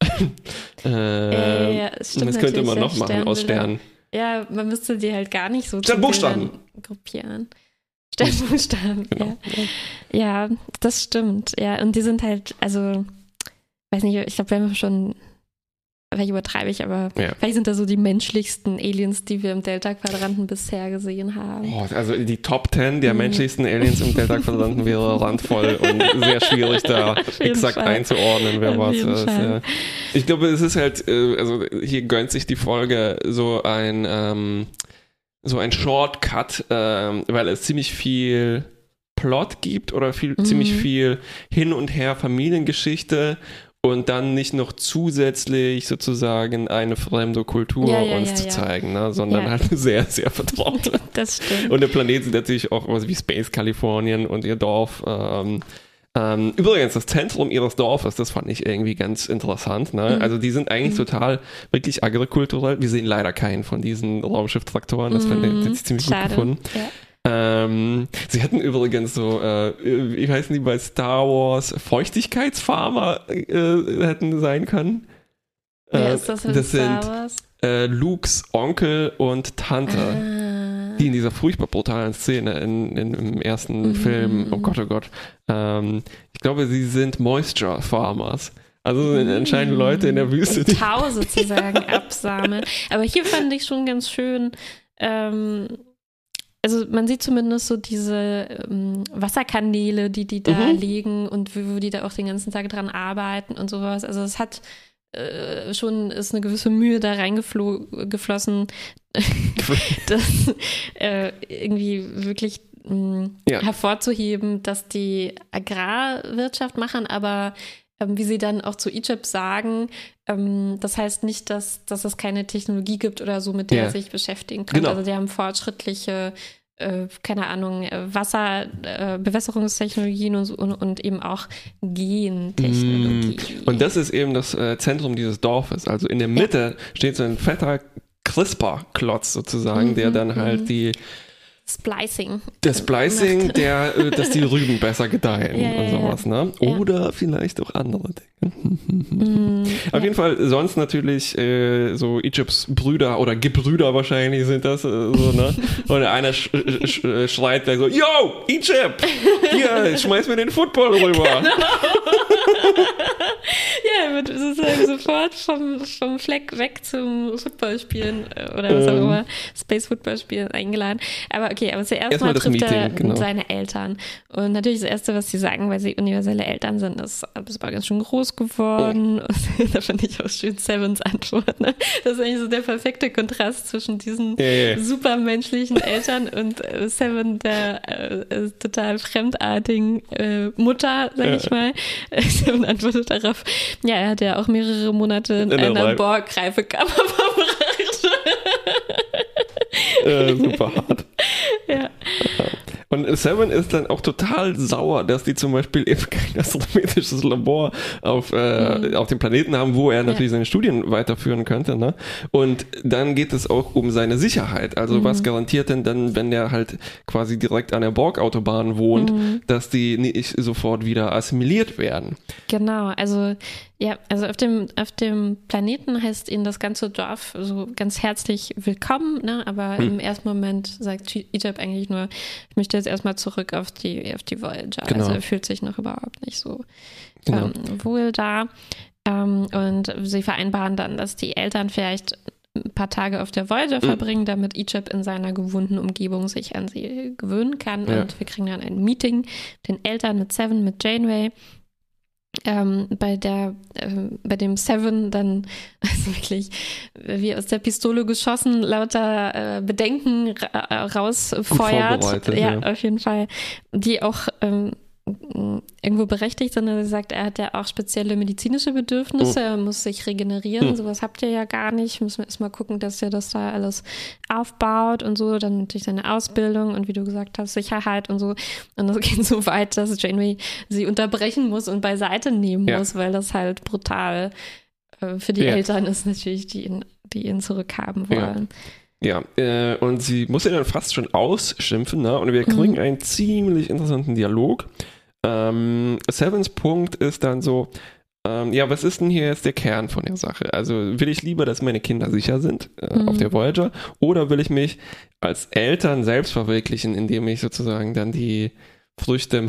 [0.85, 3.81] äh, äh, ja, das könnte man noch machen aus Sternen.
[4.13, 6.51] Ja, man müsste die halt gar nicht so Sternbuchstaben
[6.83, 7.49] gruppieren.
[8.13, 9.39] Sternbuchstaben, genau.
[9.45, 9.63] ja.
[10.13, 10.49] Ja,
[10.81, 11.55] das stimmt.
[11.61, 13.05] Ja, und die sind halt, also,
[13.93, 15.15] weiß nicht, ich glaube, wir haben schon
[16.13, 17.33] vielleicht übertreibe ich, aber ja.
[17.39, 21.73] vielleicht sind das so die menschlichsten Aliens, die wir im Delta-Quadranten bisher gesehen haben.
[21.73, 23.19] Oh, also die Top 10 der mhm.
[23.19, 27.87] menschlichsten Aliens im Delta-Quadranten wäre randvoll und sehr schwierig da exakt Fall.
[27.87, 29.27] einzuordnen, wer was ist.
[29.29, 29.61] Ja.
[30.13, 34.67] Ich glaube, es ist halt, äh, also hier gönnt sich die Folge so ein, ähm,
[35.43, 38.65] so ein Shortcut, ähm, weil es ziemlich viel
[39.15, 40.45] Plot gibt oder viel, mhm.
[40.45, 41.19] ziemlich viel
[41.53, 43.39] hin und her Familiengeschichte
[43.83, 48.93] und dann nicht noch zusätzlich sozusagen eine fremde Kultur ja, ja, uns ja, zu zeigen,
[48.93, 49.15] ne?
[49.15, 50.93] sondern halt sehr, sehr vertraut.
[51.15, 51.71] das stimmt.
[51.71, 55.03] Und der Planet sieht natürlich auch was wie Space Kalifornien und ihr Dorf.
[55.07, 55.61] Ähm,
[56.15, 59.95] ähm, übrigens, das Zentrum ihres Dorfes, das fand ich irgendwie ganz interessant.
[59.95, 60.17] Ne?
[60.17, 60.23] Mhm.
[60.23, 61.05] Also die sind eigentlich mhm.
[61.07, 62.83] total wirklich agrikulturell.
[62.83, 65.13] Wir sehen leider keinen von diesen Raumschiff-Traktoren.
[65.13, 65.43] Das mhm.
[65.43, 66.23] fand ich ziemlich Schade.
[66.23, 66.59] gut gefunden.
[66.75, 66.91] Ja.
[67.27, 74.41] Ähm, sie hatten übrigens so, äh, wie heißen die bei Star Wars, Feuchtigkeitsfarmer äh, hätten
[74.41, 75.07] sein können.
[75.91, 77.37] Wer äh, ist das das Star sind Wars?
[77.63, 79.99] Äh, Lukes Onkel und Tante.
[79.99, 80.97] Ah.
[80.99, 83.95] Die in dieser furchtbar brutalen Szene in, in im ersten mm.
[83.95, 85.11] Film, oh Gott, oh Gott.
[85.49, 88.53] Ähm, ich glaube, sie sind Moisture Farmers.
[88.83, 90.65] Also sind anscheinend Leute in der Wüste.
[90.65, 92.65] Die Tau sozusagen absammeln.
[92.91, 94.53] Aber hier fand ich schon ganz schön,
[94.99, 95.69] ähm,
[96.63, 100.79] also man sieht zumindest so diese ähm, Wasserkanäle, die die da mhm.
[100.79, 104.05] liegen und wo, die da auch den ganzen Tag dran arbeiten und sowas.
[104.05, 104.61] Also es hat
[105.13, 108.67] äh, schon ist eine gewisse Mühe da reingeflossen,
[110.07, 110.55] das
[110.95, 113.63] äh, irgendwie wirklich mh, mm, Ja.
[113.63, 117.55] hervorzuheben, dass die Agrarwirtschaft machen, aber
[118.07, 119.89] wie sie dann auch zu Egypt sagen,
[120.27, 123.85] ähm, das heißt nicht, dass, dass es keine Technologie gibt oder so, mit der Ja.
[123.85, 124.81] er sich beschäftigen kann.
[124.81, 124.91] Genau.
[124.91, 126.33] Also die haben fortschrittliche
[126.81, 131.47] äh, keine Ahnung, äh, Wasser, äh, Bewässerungstechnologien und, und, und eben auch
[131.83, 133.37] Gentechnologie.
[133.37, 133.69] Mm.
[133.69, 135.87] Und das ist eben das äh, Zentrum dieses Dorfes.
[135.87, 137.81] Also in der Mitte steht so ein fetter
[138.25, 140.67] CRISPR-Klotz sozusagen, der Mhm, dann halt mhm.
[140.67, 140.93] die
[141.75, 142.41] Splicing.
[142.63, 145.91] das Splicing, der, äh, dass die Rüben besser gedeihen Ja, ja, und ja.
[145.91, 146.53] sowas, ne?
[146.61, 146.69] Ja.
[146.77, 148.53] Oder vielleicht auch andere Dinge.
[149.11, 149.99] Mm, Auf ja.
[150.01, 155.33] jeden Fall sonst natürlich äh, so Egypts Brüder oder Gebrüder wahrscheinlich sind das äh, so,
[155.33, 155.55] ne?
[155.89, 156.51] Und einer sch
[156.85, 159.05] sch äh, schreit gleich so, Yo, Egypt!
[159.51, 161.43] Hier, schmeiß mir den Football rüber.
[163.85, 168.93] Ja, er wird sozusagen sofort vom, vom Fleck weg zum Footballspielen äh, oder was auch
[168.93, 169.03] Ähm.
[169.03, 169.25] immer,
[169.59, 171.01] Space Football spielen eingeladen.
[171.31, 173.17] Aber okay, aber zuerst Erstmal mal trifft er Meeting, genau.
[173.17, 173.99] seine Eltern.
[174.29, 177.61] Und natürlich das Erste, was sie sagen, weil sie universelle Eltern sind, ist, du bist
[177.61, 179.21] ganz schön groß geworden.
[179.59, 181.61] Und da fand ich auch schön Sevens Antwort.
[181.61, 181.75] Ne?
[182.05, 184.79] Das ist eigentlich so der perfekte Kontrast zwischen diesen Ja, ja.
[184.79, 191.37] supermenschlichen Eltern und äh, Seven, der äh, äh, total fremdartigen äh, Mutter, sag Ja.
[191.37, 191.73] ich mal.
[192.21, 193.45] Seven antwortet darauf,
[193.85, 198.07] ja, er hat ja auch mehrere Monate in, In einer Reif- Borg-Reifekammer verbracht.
[200.05, 201.05] äh, super hart.
[201.69, 201.91] Ja.
[202.93, 207.71] Und Seven ist dann auch total sauer, dass die zum Beispiel eben kein astronomisches Labor
[208.03, 211.77] auf, äh, auf dem Planeten haben, wo er natürlich seine Studien weiterführen könnte.
[211.77, 211.95] Ne?
[212.33, 214.77] Und dann geht es auch um seine Sicherheit.
[214.77, 219.13] Also was garantiert denn dann, wenn der halt quasi direkt an der Borg-Autobahn wohnt,
[219.47, 222.17] dass die nicht sofort wieder assimiliert werden?
[222.49, 223.37] Genau, also
[223.83, 228.53] ja, also auf dem, auf dem Planeten heißt ihnen das ganze Dorf so ganz herzlich
[228.57, 229.43] willkommen, ne?
[229.47, 229.89] aber Hm.
[229.95, 232.09] im ersten Moment sagt Egypt eigentlich nur,
[232.51, 234.85] ich möchte jetzt erstmal zurück auf die, auf die Voyager.
[234.87, 235.01] Genau.
[235.01, 236.61] Also er fühlt sich noch überhaupt nicht so
[237.25, 237.47] Genau.
[237.47, 238.49] ähm, wohl da.
[239.07, 242.19] Ähm, und sie vereinbaren dann, dass die Eltern vielleicht
[242.55, 243.89] ein paar Tage auf der Voyager Hm.
[243.89, 247.87] verbringen, damit Egypt in seiner gewohnten Umgebung sich an sie gewöhnen kann.
[247.89, 248.03] Ja.
[248.03, 251.31] Und wir kriegen dann ein Meeting mit den Eltern, mit Seven, mit Janeway
[252.45, 255.47] ähm, bei der, ähm, bei dem Seven dann
[255.81, 256.51] also wirklich
[256.95, 262.29] wie aus der Pistole geschossen lauter äh, Bedenken ra äh, rausfeuert.
[262.29, 262.59] ja, ja.
[262.61, 263.29] auf jeden Fall,
[263.73, 264.73] die auch ähm,
[265.83, 266.57] irgendwo berechtigt.
[266.57, 270.69] Also er sagt, er hat ja auch spezielle medizinische Bedürfnisse, er muss sich regenerieren.
[270.69, 270.77] Hm.
[270.77, 272.01] Sowas habt ihr ja gar nicht.
[272.01, 273.83] Müssen wir erstmal gucken, dass ihr das da alles
[274.29, 275.39] aufbaut und so.
[275.39, 278.35] Dann natürlich seine Ausbildung und wie du gesagt hast, Sicherheit und so.
[278.77, 280.37] Und das geht so weit, dass Janeway
[280.69, 282.79] sie unterbrechen muss und beiseite nehmen Ja.
[282.79, 284.31] muss, weil das halt brutal
[285.01, 285.53] äh, für die Ja.
[285.55, 288.35] Eltern ist natürlich, die ihn, die ihn zurückhaben Ja.
[288.35, 288.49] wollen.
[289.03, 292.19] Ja, äh, und sie muss ihn dann fast schon ausschimpfen, ne?
[292.19, 294.67] Und wir kriegen einen ziemlich interessanten Dialog.
[295.25, 297.69] Ähm, Sevens Punkt ist dann so,
[298.27, 300.53] ähm, ja, was ist denn hier jetzt der Kern von der Sache?
[300.53, 303.09] Also will ich lieber, dass meine Kinder sicher sind äh, Mhm.
[303.09, 304.79] auf der Voyager oder will ich mich
[305.21, 308.53] als Eltern selbst verwirklichen, indem ich sozusagen dann die
[308.99, 309.47] Früchte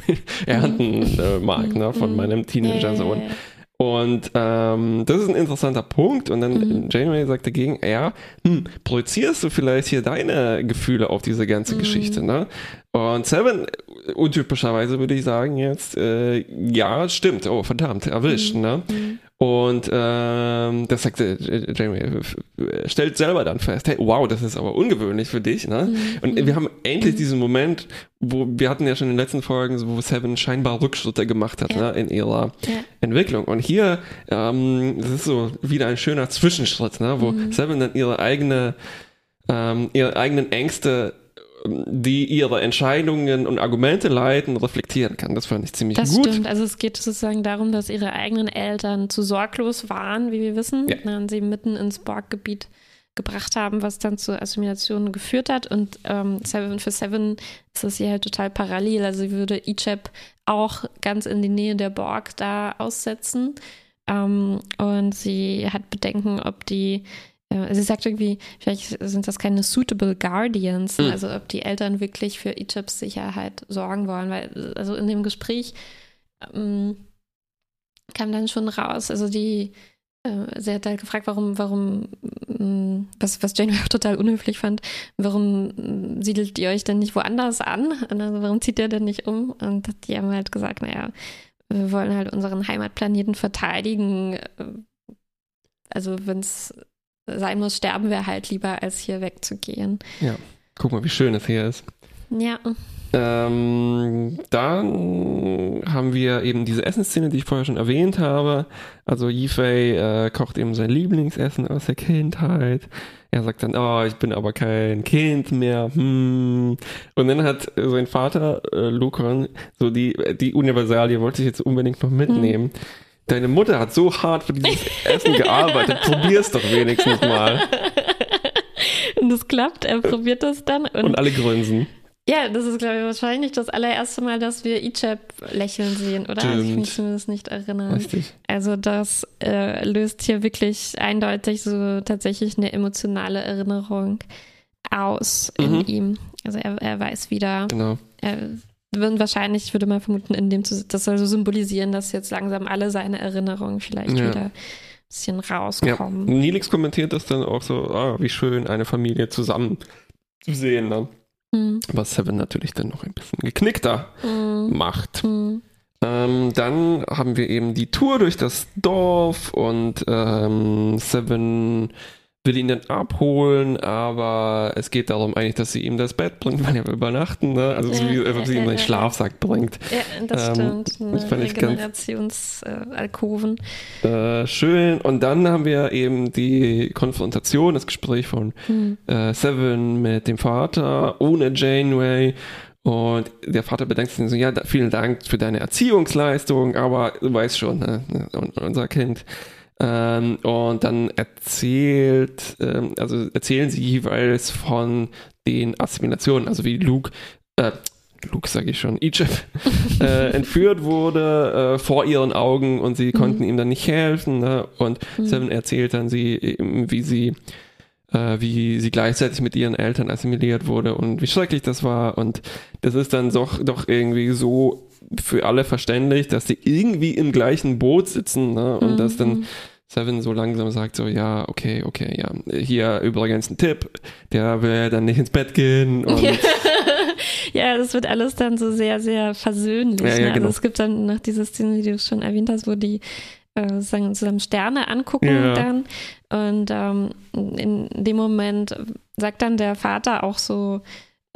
[0.46, 2.16] ernten äh, mag, ne, von Mhm.
[2.16, 3.22] meinem Teenager-Sohn.
[3.78, 6.30] Und ähm, das ist ein interessanter Punkt.
[6.30, 6.88] Und dann Mhm.
[6.88, 8.12] Janeway sagt dagegen, ja,
[8.46, 11.78] hm, projizierst du vielleicht hier deine Gefühle auf diese ganze Mhm.
[11.80, 12.46] Geschichte, ne?
[12.92, 13.66] Und Seven,
[14.14, 18.82] untypischerweise würde ich sagen jetzt, äh, ja, stimmt, oh, verdammt, erwischt, ne?
[18.90, 19.18] Mhm.
[19.38, 24.76] Und ähm, das sagt äh, äh, stellt selber dann fest, hey, wow, das ist aber
[24.76, 25.88] ungewöhnlich für dich, ne?
[25.90, 25.96] Mhm.
[26.22, 27.88] Und wir haben endlich diesen Moment,
[28.20, 31.72] wo wir hatten ja schon in den letzten Folgen, wo Seven scheinbar Rückschritte gemacht hat,
[31.74, 31.92] Ja.
[31.92, 32.84] ne, in ihrer Ja.
[33.00, 33.44] Entwicklung.
[33.44, 33.98] Und hier,
[34.30, 37.50] ähm, das ist so wieder ein schöner Zwischenschritt, ne, wo Mhm.
[37.52, 38.74] Seven dann ihre eigene,
[39.48, 41.14] ähm, ihre eigenen Ängste,
[41.64, 45.34] die ihre Entscheidungen und Argumente leiten, reflektieren kann.
[45.34, 46.26] Das fand ich ziemlich Das gut.
[46.26, 46.46] stimmt.
[46.46, 50.88] Also es geht sozusagen darum, dass ihre eigenen Eltern zu sorglos waren, wie wir wissen,
[50.88, 51.16] Ja.
[51.16, 52.68] und sie mitten ins Borg-Gebiet
[53.14, 55.66] gebracht haben, was dann zur Assimilation geführt hat.
[55.66, 57.36] Und ähm, Seven für Seven
[57.74, 59.04] ist das hier halt total parallel.
[59.04, 60.10] Also sie würde Icheb
[60.46, 63.54] auch ganz in die Nähe der Borg da aussetzen.
[64.08, 67.04] Ähm, und sie hat Bedenken, ob die
[67.72, 71.10] Sie sagt irgendwie, vielleicht sind das keine suitable Guardians, Mhm.
[71.10, 75.74] also ob die Eltern wirklich für Ichebs Sicherheit sorgen wollen, weil also in dem Gespräch
[76.54, 76.96] ähm,
[78.14, 79.72] kam dann schon raus, also die,
[80.24, 82.08] äh, sie hat halt gefragt, warum, warum,
[82.48, 84.80] ähm, was, was Jane auch total unhöflich fand,
[85.16, 87.92] warum ähm, siedelt ihr euch denn nicht woanders an?
[88.08, 89.50] Also, warum zieht ihr denn nicht um?
[89.52, 91.10] Und die haben halt gesagt, naja,
[91.68, 94.34] wir wollen halt unseren Heimatplaneten verteidigen.
[94.34, 94.64] äh,
[95.90, 96.74] Also wenn es
[97.26, 99.98] sein muss, sterben wir halt lieber, als hier wegzugehen.
[100.20, 100.34] Ja.
[100.76, 101.84] Guck mal, wie schön es hier ist.
[102.30, 102.58] Ja.
[103.14, 108.66] Ähm, dann haben wir eben diese Essensszene, die ich vorher schon erwähnt habe.
[109.04, 112.88] Also Yifei äh, kocht eben sein Lieblingsessen aus der Kindheit.
[113.30, 115.90] Er sagt dann, oh, ich bin aber kein Kind mehr.
[115.92, 116.76] Hm.
[117.14, 122.02] Und dann hat sein Vater, äh, Lucan, so die, die Universalie wollte ich jetzt unbedingt
[122.02, 122.70] noch mitnehmen.
[122.72, 122.80] Hm.
[123.26, 126.00] Deine Mutter hat so hart für dieses Essen gearbeitet.
[126.04, 127.60] Probier's doch wenigstens mal.
[129.20, 130.86] Und das klappt, er probiert das dann.
[130.86, 131.86] Und, und alle grünsen.
[132.28, 135.18] Ja, das ist, glaube ich, wahrscheinlich das allererste Mal, dass wir Ichab
[135.52, 136.40] lächeln sehen, oder?
[136.40, 136.64] Stimmt.
[136.64, 137.94] Ich mich zumindest nicht erinnern.
[137.94, 138.32] Richtig.
[138.46, 144.20] Also das äh, löst hier wirklich eindeutig so tatsächlich eine emotionale Erinnerung
[144.88, 145.84] aus in mhm.
[145.86, 146.18] ihm.
[146.44, 147.66] Also er, er weiß wieder.
[147.68, 147.98] Genau.
[148.20, 148.50] Er,
[149.00, 152.90] wird wahrscheinlich, würde man vermuten, in dem das soll so symbolisieren, dass jetzt langsam alle
[152.90, 154.28] seine Erinnerungen vielleicht ja.
[154.28, 154.52] wieder ein
[155.08, 156.28] bisschen rauskommen.
[156.28, 156.34] Ja.
[156.34, 159.78] Nilix kommentiert das dann auch so, ah, wie schön eine Familie zusammen
[160.42, 160.88] zu sehen.
[160.88, 161.08] Ne?
[161.52, 161.80] Mhm.
[161.92, 164.76] Was Seven natürlich dann noch ein bisschen geknickter mhm.
[164.76, 165.24] macht.
[165.24, 165.62] Mhm.
[166.02, 171.92] Ähm, dann haben wir eben die Tour durch das Dorf und ähm, Seven
[172.44, 176.66] will ihn dann abholen, aber es geht darum eigentlich, dass sie ihm das Bett bringt,
[176.66, 177.72] weil er will übernachten, ne?
[177.76, 179.78] Also so wie ja, sie ihm seinen Schlafsack bringt.
[179.92, 181.00] Ja, das ähm, stimmt.
[181.14, 183.60] Das fand Regenerationsalkoven.
[184.02, 185.00] Äh, schön.
[185.00, 188.98] Und dann haben wir eben die Konfrontation, das Gespräch von hm.
[189.06, 192.34] äh, Seven mit dem Vater ohne Janeway.
[192.82, 197.56] Und der Vater bedankt sich so, ja, vielen Dank für deine Erziehungsleistung, aber du weißt
[197.56, 198.26] schon, ne, ne
[198.60, 199.24] unser Kind
[199.82, 205.08] ähm, und dann erzählt, ähm, also erzählen sie jeweils von
[205.46, 207.10] den Assimilationen, also wie Luke,
[207.56, 207.72] äh,
[208.30, 209.48] Luke sage ich schon, Egypt,
[210.00, 213.12] äh, entführt wurde äh, vor ihren Augen und sie mhm.
[213.12, 214.38] konnten ihm dann nicht helfen.
[214.38, 214.68] Ne?
[214.78, 215.26] Und mhm.
[215.26, 217.34] Seven erzählt dann sie, eben, wie sie
[218.12, 222.18] äh, wie sie gleichzeitig mit ihren Eltern assimiliert wurde und wie schrecklich das war.
[222.18, 222.42] Und
[222.82, 224.88] das ist dann doch, doch irgendwie so
[225.20, 228.78] für alle verständlich, dass sie irgendwie im gleichen Boot sitzen ne?
[228.78, 228.96] und mhm.
[228.96, 229.44] dass dann
[229.92, 233.90] Seven so langsam sagt so, ja, okay, okay, ja, hier übrigens ein Tipp,
[234.32, 236.06] der will dann nicht ins Bett gehen
[237.52, 240.00] ja, das wird alles dann so sehr, sehr versöhnlich.
[240.00, 240.26] Ja, ja, ne?
[240.28, 240.48] Also genau.
[240.48, 243.00] es gibt dann noch diese Szene, die du schon erwähnt hast, wo die
[243.54, 245.52] äh, sagen, zusammen Sterne angucken ja.
[245.52, 245.84] dann.
[246.30, 248.74] Und ähm, in dem Moment
[249.18, 250.80] sagt dann der Vater auch so,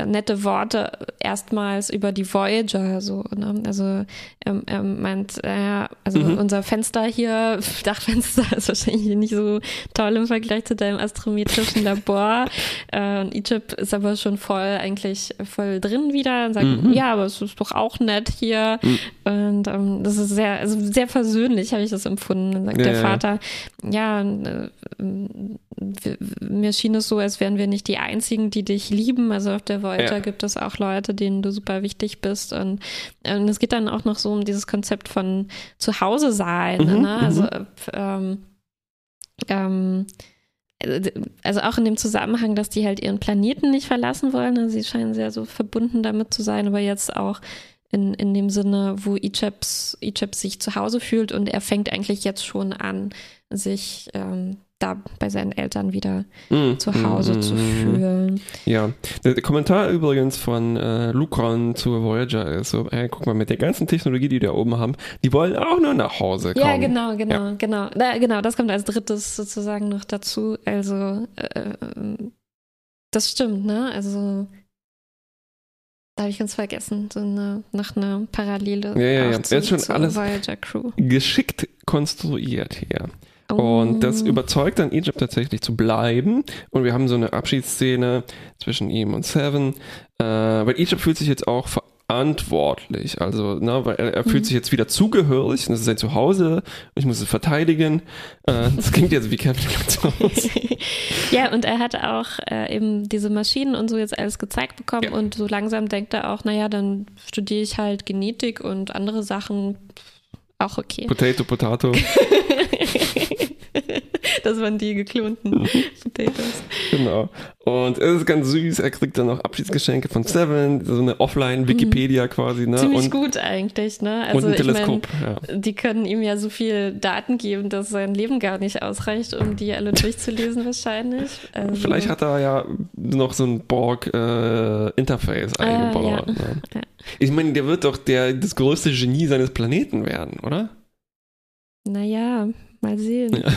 [0.05, 3.01] nette Worte erstmals über die Voyager.
[3.01, 3.63] So, ne?
[3.67, 4.05] Also
[4.45, 6.37] ähm, er meint, äh, also mhm.
[6.37, 9.61] unser Fenster hier, Dachfenster ist wahrscheinlich nicht so
[9.95, 12.45] toll im Vergleich zu deinem astrometrischen Labor.
[12.93, 16.93] äh, und Egypt ist aber schon voll eigentlich voll drin wieder und sagt, mhm.
[16.93, 18.79] ja, aber es ist doch auch nett hier.
[18.83, 18.99] Mhm.
[19.25, 22.53] Und ähm, das ist sehr, also sehr versöhnlich, habe ich das empfunden.
[22.53, 23.39] Dann sagt ja, der Vater,
[23.83, 24.69] ja, äh,
[26.41, 29.31] mir schien es so, als wären wir nicht die Einzigen, die dich lieben.
[29.33, 30.19] Also auf der Voyager ja.
[30.21, 32.53] gibt es auch Leute, denen du super wichtig bist.
[32.53, 32.81] Und,
[33.27, 36.87] und es geht dann auch noch so um dieses Konzept von Zuhause sein.
[36.87, 37.19] Mhm, ne?
[37.19, 37.67] Also mhm.
[37.93, 38.39] ähm,
[39.49, 40.07] ähm,
[41.43, 44.59] also auch in dem Zusammenhang, dass die halt ihren Planeten nicht verlassen wollen.
[44.59, 47.41] Also sie scheinen sehr so verbunden damit zu sein, aber jetzt auch
[47.91, 49.97] in, in dem Sinne, wo Icheps
[50.33, 53.11] sich zu Hause fühlt und er fängt eigentlich jetzt schon an,
[53.51, 58.41] sich ähm, da bei seinen Eltern wieder mm, zu Hause mm, zu fühlen.
[58.67, 58.91] Ja,
[59.25, 63.57] der Kommentar übrigens von äh, Lucron zur Voyager ist so, hey, guck mal, mit der
[63.57, 66.67] ganzen Technologie, die die da oben haben, die wollen auch nur nach Hause kommen.
[66.67, 67.55] Ja, genau, genau, ja.
[67.57, 67.89] genau.
[67.91, 70.59] Da, genau, das kommt als drittes sozusagen noch dazu.
[70.65, 71.73] Also, äh,
[73.11, 73.91] das stimmt, ne?
[73.93, 74.47] Also,
[76.17, 78.95] da habe ich ganz vergessen, so eine, noch eine Parallele.
[78.95, 79.43] Ja, ja, ja.
[79.43, 80.19] Zu, ist schon alles
[80.97, 83.09] geschickt konstruiert hier.
[83.53, 84.27] Und das oh.
[84.27, 86.45] überzeugt dann Egypt tatsächlich zu bleiben.
[86.71, 88.25] Und wir haben so eine Abschiedsszene
[88.59, 89.75] zwischen ihm und Seven.
[90.19, 93.21] Äh, weil Egypt fühlt sich jetzt auch verantwortlich.
[93.21, 94.45] Also, ne, weil er, er fühlt mhm.
[94.45, 95.67] sich jetzt wieder zugehörig.
[95.67, 96.63] Das ist sein Zuhause.
[96.95, 98.03] Ich muss es verteidigen.
[98.47, 100.49] Äh, das klingt jetzt wie Kapitalismus.
[101.31, 105.05] ja, und er hat auch äh, eben diese Maschinen und so jetzt alles gezeigt bekommen.
[105.05, 105.13] Ja.
[105.13, 109.77] Und so langsam denkt er auch, naja, dann studiere ich halt Genetik und andere Sachen
[110.59, 111.07] auch okay.
[111.07, 111.93] Potato, Potato.
[114.45, 115.69] das waren die geklonten mhm.
[116.03, 116.63] Potatoes.
[116.91, 117.29] Genau.
[117.65, 118.79] Und es ist ganz süß.
[118.79, 122.31] Er kriegt dann noch Abschiedsgeschenke von Seven, so eine Offline-Wikipedia mhm.
[122.31, 122.67] quasi.
[122.67, 122.77] Ne?
[122.77, 124.01] Ziemlich und, gut eigentlich.
[124.03, 124.25] Ne?
[124.27, 125.07] Also, und ein Teleskop.
[125.07, 125.57] Ich mein, ja.
[125.59, 129.57] Die können ihm ja so viel Daten geben, dass sein Leben gar nicht ausreicht, um
[129.57, 131.31] die alle durchzulesen wahrscheinlich.
[131.53, 136.25] Also, Vielleicht hat er ja noch so ein Borg-Interface äh, eingebaut.
[136.29, 136.33] ja.
[136.33, 136.63] Ne?
[136.75, 136.81] Ja.
[137.19, 140.71] Ich meine, der wird doch der, das größte Genie seines Planeten werden, oder?
[141.87, 142.49] naja,
[142.83, 143.33] mal sehen.
[143.35, 143.53] Ja.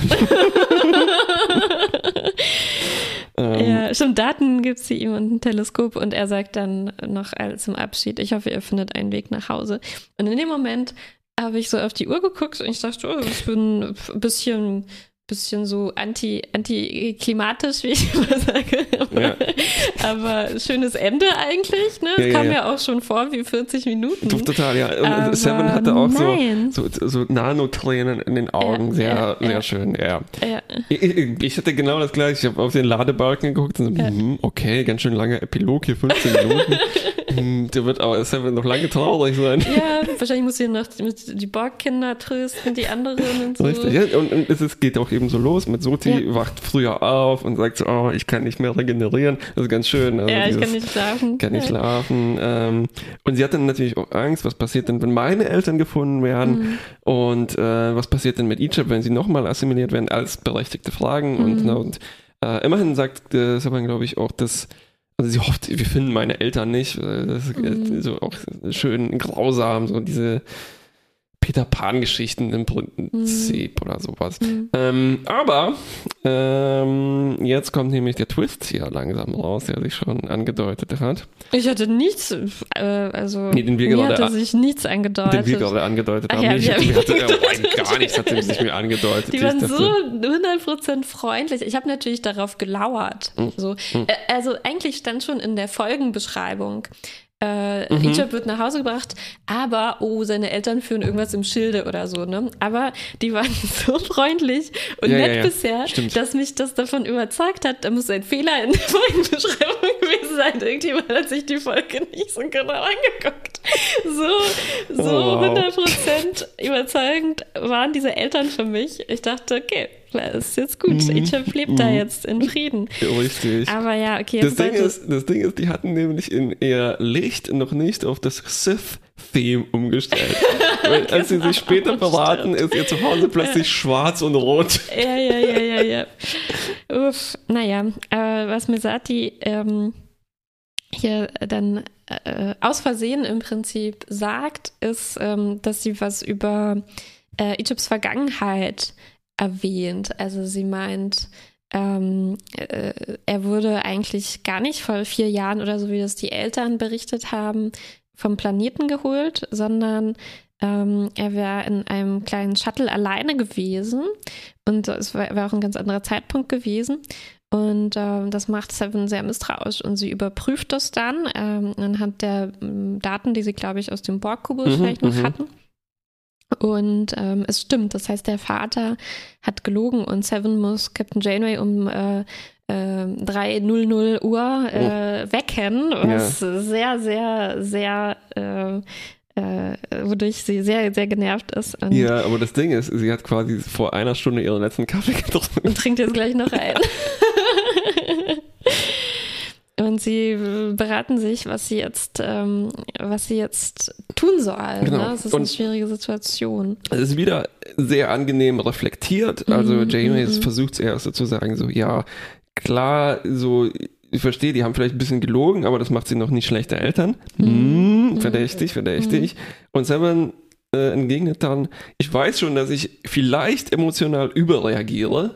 [3.56, 7.34] ähm, Ja, stimmt, Daten gibt sie ihm und ein Teleskop und er sagt dann noch
[7.58, 9.80] zum Abschied, ich hoffe, ihr findet einen Weg nach Hause.
[10.18, 10.94] Und in dem Moment
[11.40, 14.86] habe ich so auf die Uhr geguckt und ich dachte, oh, ich bin ein bisschen,
[15.30, 18.86] bisschen so anti, anti-klimatisch, wie ich immer sage.
[19.18, 19.36] Ja.
[20.04, 22.10] Aber schönes Ende eigentlich, ne?
[22.18, 22.52] Es Ja, ja, kam ja.
[22.52, 24.28] mir auch schon vor wie 40 Minuten.
[24.28, 24.88] Total, ja.
[25.00, 26.72] Und Aber Seven hatte auch so, nein.
[26.72, 28.90] so, so Nanotränen in den Augen.
[28.90, 29.62] Ja, sehr, ja, sehr ja.
[29.62, 30.22] schön, ja.
[30.46, 30.62] Ja.
[30.90, 31.02] Ich,
[31.44, 32.48] ich hatte genau das gleiche.
[32.48, 34.10] Ich habe auf den Ladebalken geguckt und so, Ja.
[34.10, 36.78] hm, okay, ganz schön langer Epilog hier, 15 Minuten.
[37.30, 39.60] Hm, Der wird aber Seven noch lange traurig sein.
[39.62, 43.66] ja, wahrscheinlich muss sie noch die Borgkinder trösten, die anderen und so.
[43.66, 46.34] Richtig, ja, und, und es ist, geht auch eben so los mit Soti, Ja.
[46.36, 49.38] wacht früher auf und sagt so, oh, ich kann nicht mehr regenerieren.
[49.56, 50.20] Das ist ganz schön.
[50.20, 51.38] Also ja, ich dieses- kann nicht schlafen.
[51.38, 51.70] kann nicht Ja.
[51.70, 52.38] schlafen.
[52.42, 52.86] Ähm,
[53.26, 56.80] und sie hat dann natürlich auch Angst, was passiert denn, wenn meine Eltern gefunden werden?
[57.04, 60.10] Und äh, was passiert denn mit Egypt, wenn sie nochmal assimiliert werden?
[60.10, 61.38] Als berechtigte Fragen.
[61.38, 62.00] Und, na, und
[62.44, 64.68] äh, immerhin sagt äh, Saban, glaube ich, auch, dass
[65.18, 66.98] also sie hofft, wir finden meine Eltern nicht.
[66.98, 68.34] Das ist äh, so auch
[68.72, 70.42] schön grausam, so diese
[71.50, 74.40] Peter Pan-Geschichten im Prinzip oder sowas.
[74.40, 74.70] Mhm.
[74.72, 75.74] Ähm, aber
[76.24, 81.28] ähm, jetzt kommt nämlich der Twist hier langsam raus, der sich schon angedeutet hat.
[81.52, 82.30] Ich hatte nichts,
[82.76, 85.34] äh, also Nee, den wir gerade- hatte sich nichts angedeutet.
[85.34, 86.44] Den wir gerade angedeutet Ach haben.
[86.44, 86.60] ja, Nee,
[86.92, 89.34] ich hatte, hatte, oh, gar nichts hat sich mir angedeutet.
[89.34, 91.64] Die waren dachte, so 100% freundlich.
[91.64, 93.32] Ich habe natürlich darauf gelauert.
[93.38, 93.54] Hm.
[93.58, 93.72] So.
[93.94, 96.84] Äh, Also eigentlich stand schon in der Folgenbeschreibung,
[97.42, 98.10] äh, Mhm.
[98.10, 102.26] Egypt wird nach Hause gebracht, aber, oh, seine Eltern führen irgendwas im Schilde oder so,
[102.26, 102.52] ne?
[102.60, 103.50] Aber die waren
[103.86, 104.72] so freundlich
[105.02, 105.44] und Ja, ja, nett ja.
[105.44, 106.16] bisher, Stimmt.
[106.16, 110.62] dass mich das davon überzeugt hat, da muss ein Fehler in der Folgenbeschreibung gewesen sein.
[110.62, 113.62] Irgendjemand hat sich die Folge nicht so genau angeguckt.
[114.04, 115.58] So, so Oh, wow.
[115.58, 119.10] 100% überzeugend waren diese Eltern für mich.
[119.10, 121.04] Ich dachte, okay, das ist jetzt gut.
[121.04, 121.18] Mhm.
[121.18, 122.90] Egypt lebt da jetzt in Frieden.
[123.02, 123.70] Richtig.
[123.70, 127.52] Aber ja, okay, Das Ding, ist, das Ding ist, die hatten nämlich in ihr Licht
[127.54, 130.36] noch nicht auf das Sith-Theme umgestellt.
[130.84, 134.80] Weil als sie sich später Genau, beraten, ist ihr Zuhause plötzlich schwarz und rot.
[134.96, 136.06] Ja, ja, ja, ja, ja.
[137.10, 139.94] Uff, naja, äh, was Mesati ähm,
[140.92, 146.84] hier dann äh, aus Versehen im Prinzip sagt, ist, ähm, dass sie was über
[147.38, 148.94] äh, Egypts Vergangenheit
[149.40, 150.20] erwähnt.
[150.20, 151.30] Also sie meint,
[151.72, 152.94] ähm, äh,
[153.26, 157.32] er wurde eigentlich gar nicht vor vier Jahren oder so, wie das die Eltern berichtet
[157.32, 157.72] haben,
[158.16, 160.16] vom Planeten geholt, sondern
[160.62, 164.04] ähm, er wäre in einem kleinen Shuttle alleine gewesen
[164.68, 166.98] und es war, war auch ein ganz anderer Zeitpunkt gewesen.
[167.52, 172.52] Und ähm, das macht Seven sehr misstrauisch und sie überprüft das dann ähm, anhand der
[172.62, 175.24] Daten, die sie, glaube ich, aus dem Borg-Kubus Mhm, vielleicht noch mhm.
[175.24, 175.48] hatten.
[176.58, 178.98] Und ähm, es stimmt, das heißt, der Vater
[179.44, 182.22] hat gelogen und Seven muss Captain Janeway um äh,
[182.68, 188.78] äh, 3.00 Uhr äh, wecken, was sehr, sehr, sehr, äh,
[189.40, 193.24] äh, wodurch sie sehr, sehr genervt ist und, Ja, aber das Ding ist, sie hat
[193.24, 195.68] quasi vor einer Stunde ihren letzten Kaffee getrunken.
[195.68, 196.76] und trinkt jetzt gleich noch ein.
[199.80, 204.58] Und sie äh, beraten sich, was sie jetzt, ähm, was sie jetzt tun soll.
[204.84, 204.98] Genau.
[204.98, 205.04] Ne?
[205.12, 206.78] Das ist eine Und- schwierige Situation.
[206.90, 209.48] Es ist wieder sehr angenehm reflektiert.
[209.50, 210.42] Also Mhm, Janeway mhm.
[210.42, 212.04] versucht es erst zu sagen, so, ja,
[212.56, 213.70] klar, so,
[214.12, 216.78] ich verstehe, die haben vielleicht ein bisschen gelogen, aber das macht sie noch nicht schlechte
[216.78, 217.16] Eltern.
[217.38, 218.10] Mhm.
[218.16, 219.36] Hm, verdächtig, verdächtig.
[219.72, 220.34] Und Seven
[220.76, 225.36] äh, entgegnet dann, ich weiß schon, dass ich vielleicht emotional überreagiere.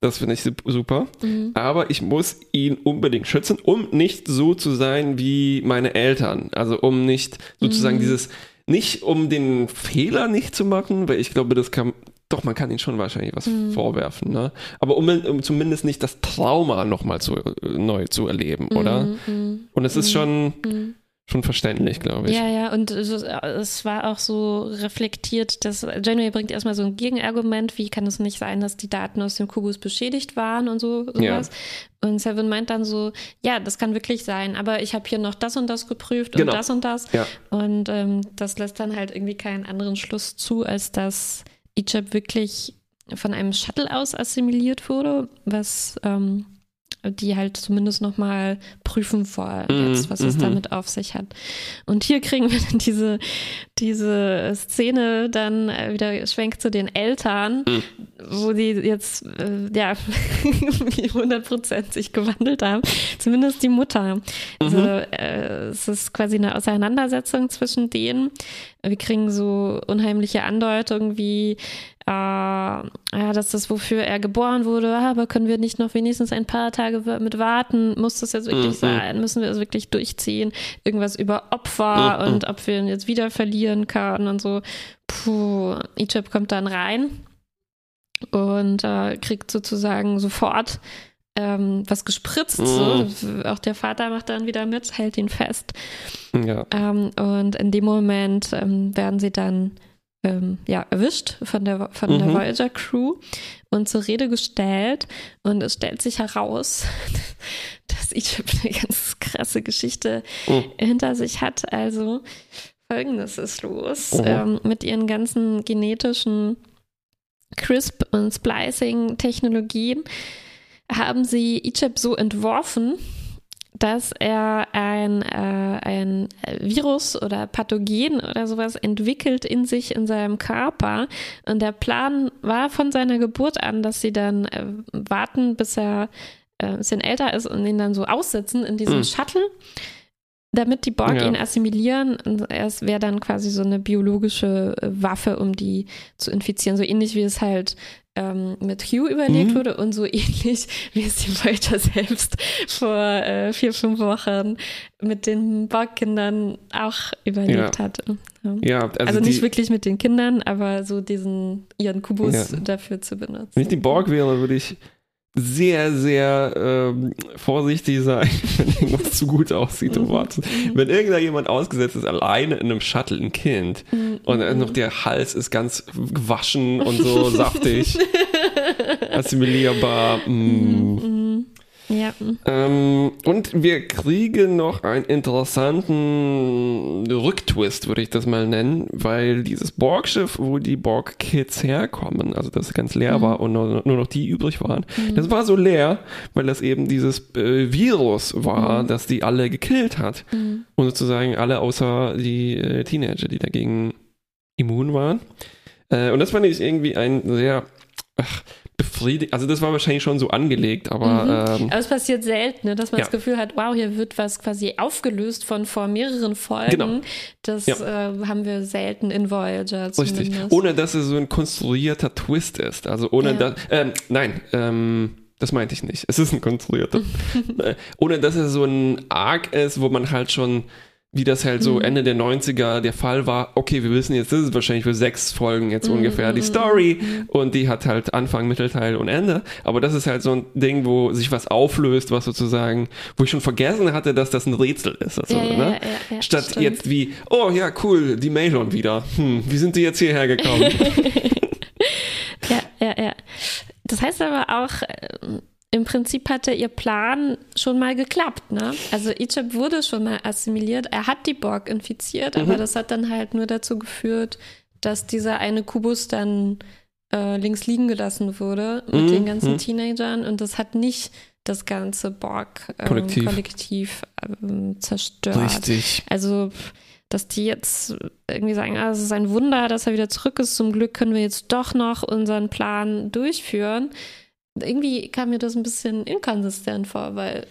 [0.00, 1.06] Das finde ich sup- super.
[1.22, 1.50] Mhm.
[1.54, 6.50] Aber ich muss ihn unbedingt schützen, um nicht so zu sein wie meine Eltern.
[6.54, 8.00] Also um nicht sozusagen Mhm.
[8.00, 8.28] dieses,
[8.66, 11.94] nicht um den Fehler nicht zu machen, weil ich glaube, das kann,
[12.28, 13.72] doch, man kann ihnen schon wahrscheinlich was Mhm.
[13.72, 14.52] vorwerfen, ne?
[14.78, 19.04] Aber um, um zumindest nicht das Trauma nochmal zu, äh, neu zu erleben, oder?
[19.04, 20.94] Mhm, mhm, Und es ist schon, mhm.
[21.30, 22.36] Schon verständlich, glaube ich.
[22.36, 27.76] Ja, ja, und es war auch so reflektiert, dass Janeway bringt erstmal so ein Gegenargument,
[27.76, 31.04] wie kann es nicht sein, dass die Daten aus dem Kubus beschädigt waren und so
[31.04, 31.50] sowas.
[32.00, 33.12] Und Seven meint dann so,
[33.42, 36.52] ja, das kann wirklich sein, aber ich habe hier noch das und das geprüft Genau.
[36.52, 37.12] und das und das.
[37.12, 37.26] Ja.
[37.50, 41.44] Und ähm, das lässt dann halt irgendwie keinen anderen Schluss zu, als dass
[41.76, 42.74] Egypt wirklich
[43.14, 46.46] von einem Shuttle aus assimiliert wurde, was ähm,
[47.04, 50.40] die halt zumindest nochmal prüfen wollen, Mhm, jetzt, was es mhm.
[50.40, 51.26] damit auf sich hat.
[51.86, 53.18] Und hier kriegen wir dann diese,
[53.78, 57.82] diese Szene dann äh, wieder schwenkt zu den Eltern, Mhm.
[58.30, 59.94] wo die jetzt äh, ja
[60.44, 62.82] 100 Prozent sich gewandelt haben.
[63.18, 64.20] Zumindest die Mutter.
[64.58, 68.30] Also äh, es ist quasi eine Auseinandersetzung zwischen denen.
[68.82, 71.56] Wir kriegen so unheimliche Andeutungen wie
[72.08, 76.46] äh, ja, dass das, wofür er geboren wurde, aber können wir nicht noch wenigstens ein
[76.46, 78.00] paar Tage mit warten?
[78.00, 78.86] Muss das jetzt wirklich Mhm.
[78.86, 79.20] sein?
[79.20, 80.52] Müssen wir das wirklich durchziehen?
[80.84, 82.32] Irgendwas über Opfer Mhm.
[82.32, 84.62] und ob wir ihn jetzt wieder verlieren können und so.
[85.06, 87.10] Puh, Egypt kommt dann rein
[88.30, 90.80] und äh, kriegt sozusagen sofort
[91.36, 92.56] ähm, was gespritzt.
[92.56, 93.06] So.
[93.44, 95.72] Auch der Vater macht dann wieder mit, hält ihn fest.
[96.34, 96.66] Ja.
[96.72, 99.72] Ähm, und in dem Moment ähm, werden sie dann
[100.24, 102.34] ähm, ja, erwischt von der, von der Mhm.
[102.34, 103.14] Voyager Crew
[103.70, 105.06] und zur Rede gestellt.
[105.42, 106.84] Und es stellt sich heraus,
[107.88, 110.64] dass Egypt eine ganz krasse Geschichte Mhm.
[110.78, 111.72] hinter sich hat.
[111.72, 112.22] Also
[112.90, 114.12] folgendes ist los.
[114.14, 114.24] Mhm.
[114.26, 116.56] Ähm, mit ihren ganzen genetischen
[117.56, 120.04] CRISP- und Splicing-Technologien
[120.92, 122.94] haben sie Egypt so entworfen,
[123.78, 126.28] dass er ein, äh, ein
[126.60, 131.06] Virus oder Pathogen oder sowas entwickelt in sich, in seinem Körper.
[131.46, 136.08] Und der Plan war von seiner Geburt an, dass sie dann äh, warten, bis er
[136.58, 139.04] äh, ein bisschen älter ist und ihn dann so aussetzen in diesem Mhm.
[139.04, 139.42] Shuttle,
[140.52, 141.26] damit die Borg Ja.
[141.26, 142.16] ihn assimilieren.
[142.24, 145.86] Und es wäre dann quasi so eine biologische äh, Waffe, um die
[146.16, 146.76] zu infizieren.
[146.76, 147.76] So ähnlich wie es halt
[148.18, 149.54] ähm, mit Hugh überlegt Mhm.
[149.54, 154.56] wurde und so ähnlich wie es die Voyager selbst vor äh, vier, fünf Wochen
[155.00, 157.84] mit den Borg-Kindern auch überlegt Ja.
[157.84, 157.98] hat.
[158.42, 158.56] Ja.
[158.62, 162.58] Ja, also, Also, nicht die, wirklich mit den Kindern, aber so diesen ihren Kubus Ja.
[162.60, 163.50] dafür zu benutzen.
[163.54, 164.76] wenn ich die Borg wäre, würde ich
[165.40, 170.12] sehr, sehr ähm, vorsichtig sein, wenn irgendwas zu gut aussieht und Mhm.
[170.12, 170.42] warten.
[170.74, 174.20] Wenn irgendjemand ausgesetzt ist, alleine in einem Shuttle, ein Kind, Mhm.
[174.24, 177.98] und dann noch der Hals ist ganz gewaschen und so saftig,
[179.12, 180.18] assimilierbar.
[180.28, 181.17] Mm.
[181.88, 181.96] Mhm.
[181.96, 182.12] Ja.
[182.46, 189.72] Ähm, und wir kriegen noch einen interessanten Rücktwist, würde ich das mal nennen, weil dieses
[189.72, 193.22] Borg-Schiff, wo die Borg-Kids herkommen, also das ganz leer Mhm.
[193.22, 195.98] war und nur, nur noch die übrig waren, das war so leer,
[196.34, 200.24] weil das eben dieses äh, Virus war, das die alle gekillt hat.
[200.32, 200.64] Mhm.
[200.74, 203.94] Und sozusagen alle außer die äh, Teenager, die dagegen
[204.56, 205.20] immun waren.
[205.90, 207.64] Äh, und das fand ich irgendwie ein sehr
[208.16, 208.42] ach,
[208.78, 209.34] befriedigend.
[209.34, 212.90] Also das war wahrscheinlich schon so angelegt, aber ähm, Aber es passiert selten, ne, dass
[212.92, 213.04] man Ja.
[213.04, 216.70] das Gefühl hat, wow, hier wird was quasi aufgelöst von vor mehreren Folgen.
[216.70, 217.00] Genau.
[217.42, 217.74] Das Ja.
[218.10, 220.20] äh, haben wir selten in Voyager zumindest.
[220.30, 220.50] Richtig.
[220.52, 222.86] Ohne dass es so ein konstruierter Twist ist.
[222.86, 223.36] Also ohne Ja.
[223.36, 223.54] dass.
[223.70, 226.04] Ähm, nein, ähm, das meinte ich nicht.
[226.08, 227.00] Es ist ein konstruierter.
[227.58, 230.64] äh, ohne dass es so ein Arc ist, wo man halt schon,
[231.10, 231.64] wie das halt Mhm.
[231.64, 234.92] so Ende der 90er der Fall war, okay, wir wissen jetzt, das ist wahrscheinlich für
[234.94, 239.42] sechs Folgen jetzt Mhm, ungefähr die Story und die hat halt Anfang, Mittelteil und Ende.
[239.64, 243.30] Aber das ist halt so ein Ding, wo sich was auflöst, was sozusagen, wo ich
[243.30, 245.18] schon vergessen hatte, dass das ein Rätsel ist.
[245.18, 245.80] Also, Ja, ne?
[246.10, 246.62] ja, ja, Statt stimmt.
[246.64, 249.02] jetzt wie, oh ja, cool, die Major wieder.
[249.16, 250.70] Hm, wie sind die jetzt hierher gekommen?
[252.48, 253.12] Ja, ja, ja.
[253.84, 258.74] Das heißt aber auch, äh, im Prinzip hatte ihr Plan schon mal geklappt, ne?
[258.90, 262.58] Also Egypt wurde schon mal assimiliert, er hat die Borg infiziert, aber Mhm.
[262.58, 264.38] das hat dann halt nur dazu geführt,
[264.80, 266.58] dass dieser eine Kubus dann
[267.12, 269.58] äh, links liegen gelassen wurde mit Mhm, den ganzen mhm.
[269.58, 271.10] Teenagern und das hat nicht
[271.44, 272.20] das ganze Kollektiv.
[272.20, 274.02] Borg-Kollektiv Kollektiv,
[274.42, 275.38] ähm, zerstört.
[275.38, 276.02] Richtig.
[276.10, 276.50] Also,
[277.08, 277.94] dass die jetzt
[278.30, 280.56] irgendwie sagen, ah, es ist ein Wunder, dass er wieder zurück ist.
[280.56, 283.88] Zum Glück können wir jetzt doch noch unseren Plan durchführen.
[284.62, 287.46] Irgendwie kam mir das ein bisschen inkonsistent vor, weil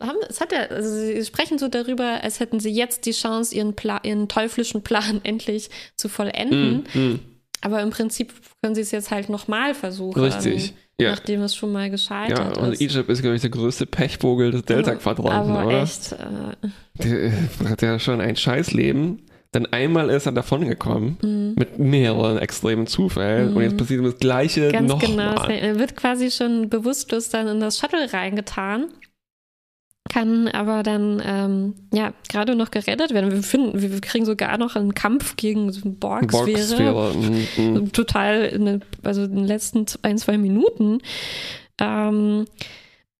[0.00, 3.54] haben, es hat ja, also sie sprechen so darüber, als hätten sie jetzt die Chance,
[3.54, 6.84] ihren, Pla ihren teuflischen Plan endlich zu vollenden.
[6.94, 7.20] Mm, mm,
[7.62, 10.20] Aber im Prinzip können sie es jetzt halt nochmal versuchen.
[10.22, 10.74] richtig.
[11.00, 11.10] Ja.
[11.10, 12.80] Nachdem es schon mal Ja, gescheitert und ist.
[12.80, 15.82] Egypt ist, glaube ich, der größte Pechvogel des Delta-Quadranten, oder?
[15.82, 16.68] echt, äh,
[17.00, 17.32] Der äh,
[17.68, 19.22] hat ja schon ein Scheißleben.
[19.52, 21.54] Dann einmal ist er davongekommen Mhm.
[21.56, 25.34] mit mehreren extremen Zufällen und jetzt passiert ihm das Gleiche Ganz noch genau.
[25.34, 25.50] mal.
[25.50, 28.88] Er wird quasi schon bewusstlos dann in das Shuttle reingetan,
[30.10, 33.30] kann aber dann ähm, ja gerade noch gerettet werden.
[33.30, 36.92] Wir finden, wir kriegen sogar noch einen Kampf gegen so eine Borg-Sphäre.
[36.92, 37.14] Borg-Sphäre.
[37.58, 37.92] Mm, mm.
[37.92, 40.98] Total, in den, also in den letzten ein, zwei Minuten.
[41.80, 42.44] Ähm,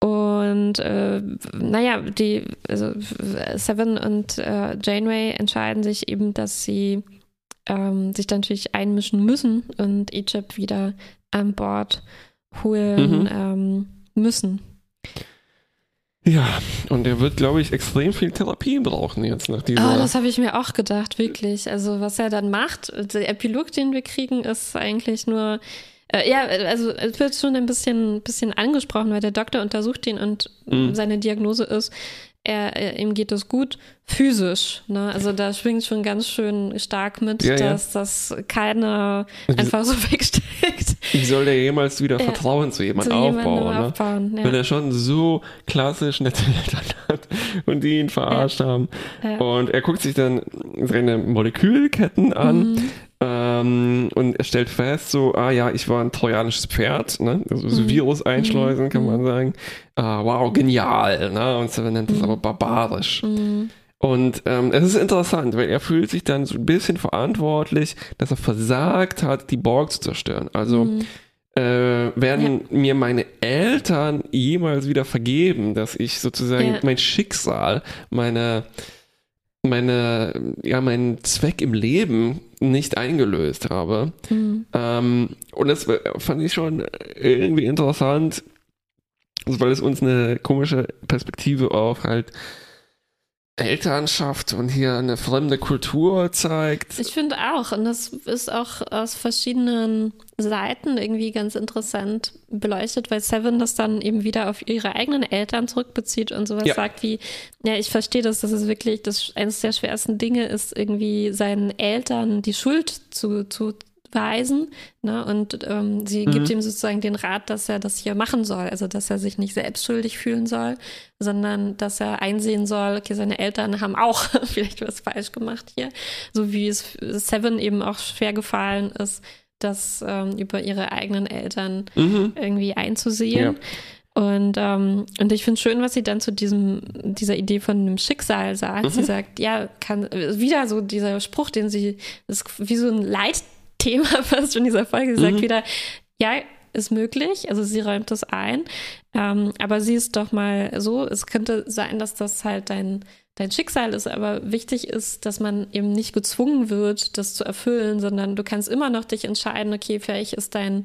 [0.01, 1.21] und äh,
[1.57, 2.93] naja, die also
[3.55, 7.03] Seven und äh, Janeway entscheiden sich eben, dass sie
[7.67, 10.93] ähm, sich dann natürlich einmischen müssen und Egypt wieder
[11.31, 12.01] an Bord
[12.63, 13.29] holen Mhm.
[13.31, 14.59] ähm, müssen.
[16.25, 16.47] Ja,
[16.89, 19.95] und er wird, glaube ich, extrem viel Therapie brauchen jetzt nach dieser.
[19.95, 21.69] Oh, das habe ich mir auch gedacht, wirklich.
[21.69, 25.59] Also was er dann macht, der Epilog, den wir kriegen, ist eigentlich nur
[26.13, 30.17] äh, ja, also es wird schon ein bisschen, bisschen angesprochen, weil der Doktor untersucht ihn
[30.17, 30.93] und Mhm.
[30.95, 31.91] seine Diagnose ist,
[32.43, 34.81] er, er, ihm geht es gut physisch.
[34.87, 35.11] Ne?
[35.13, 37.71] Also da schwingt schon ganz schön stark mit, Ja, ja.
[37.71, 40.95] dass das keiner einfach so wegsteckt.
[41.11, 42.23] Wie soll der jemals wieder Ja.
[42.25, 43.63] Vertrauen zu jemandem aufbauen?
[43.73, 43.85] Ne?
[43.87, 44.31] aufbauen.
[44.35, 44.57] Wenn Ja.
[44.59, 47.27] er schon so klassisch nette Eltern hat
[47.65, 48.87] und die ihn verarscht haben.
[49.21, 49.37] Ja.
[49.37, 50.41] Und er guckt sich dann
[50.81, 52.89] seine Molekülketten an Mhm.
[53.21, 57.41] Ähm, und er stellt fest, so, ah ja, ich war ein trojanisches Pferd, ne?
[57.49, 57.89] also so Mhm.
[57.89, 59.07] Virus einschleusen, kann Mhm.
[59.07, 59.53] man sagen.
[59.95, 61.29] Ah, wow, genial.
[61.31, 61.57] Ne?
[61.57, 62.23] Und Seven nennt es Mhm.
[62.23, 63.23] aber barbarisch.
[63.23, 63.69] Mhm.
[63.97, 68.31] Und ähm, es ist interessant, weil er fühlt sich dann so ein bisschen verantwortlich, dass
[68.31, 70.49] er versagt hat, die Borg zu zerstören.
[70.53, 71.01] Also Mhm.
[71.57, 76.79] äh, werden mir meine Eltern jemals wieder vergeben, dass ich sozusagen Ja.
[76.83, 78.63] mein Schicksal, meine,
[79.63, 84.11] meine, ja, meinen Zweck im Leben nicht eingelöst habe.
[84.29, 84.65] Mhm.
[84.73, 85.87] Ähm, und das
[86.17, 86.85] fand ich schon
[87.15, 88.43] irgendwie interessant,
[89.45, 92.31] weil es uns eine komische Perspektive auf halt
[93.59, 96.99] Elternschaft und hier eine fremde Kultur zeigt.
[96.99, 103.19] Ich finde auch, und das ist auch aus verschiedenen Seiten irgendwie ganz interessant beleuchtet, weil
[103.21, 106.75] Seven das dann eben wieder auf ihre eigenen Eltern zurückbezieht und sowas Ja.
[106.75, 107.19] sagt wie,
[107.63, 111.77] ja, ich verstehe das, dass es wirklich das eines der schwersten Dinge ist, irgendwie seinen
[111.77, 113.73] Eltern die Schuld zu, zu
[114.11, 114.71] weisen.
[115.01, 115.23] Ne?
[115.25, 116.31] Und ähm, sie Mhm.
[116.31, 118.67] gibt ihm sozusagen den Rat, dass er das hier machen soll.
[118.69, 120.75] Also, dass er sich nicht selbst schuldig fühlen soll,
[121.19, 125.89] sondern dass er einsehen soll, okay, seine Eltern haben auch vielleicht was falsch gemacht hier.
[126.33, 129.23] So wie es Seven eben auch schwer gefallen ist,
[129.59, 132.33] das ähm, über ihre eigenen Eltern Mhm.
[132.35, 133.57] irgendwie einzusehen.
[134.15, 137.97] Und, ähm, und ich finde schön, was sie dann zu diesem, dieser Idee von einem
[137.97, 138.85] Schicksal sagt.
[138.85, 138.89] Mhm.
[138.89, 141.97] Sie sagt, ja, kann, wieder so dieser Spruch, den sie,
[142.27, 143.01] das ist wie so ein
[143.79, 145.15] Leitthema fast schon dieser Folge.
[145.15, 145.31] Sie Mhm.
[145.31, 145.63] sagt wieder,
[146.21, 146.33] ja,
[146.71, 148.63] ist möglich, also sie räumt das ein,
[149.15, 153.03] ähm, aber sie ist doch mal so, es könnte sein, dass das halt dein,
[153.35, 157.99] dein Schicksal ist, aber wichtig ist, dass man eben nicht gezwungen wird, das zu erfüllen,
[157.99, 160.83] sondern du kannst immer noch dich entscheiden, okay, vielleicht ist dein,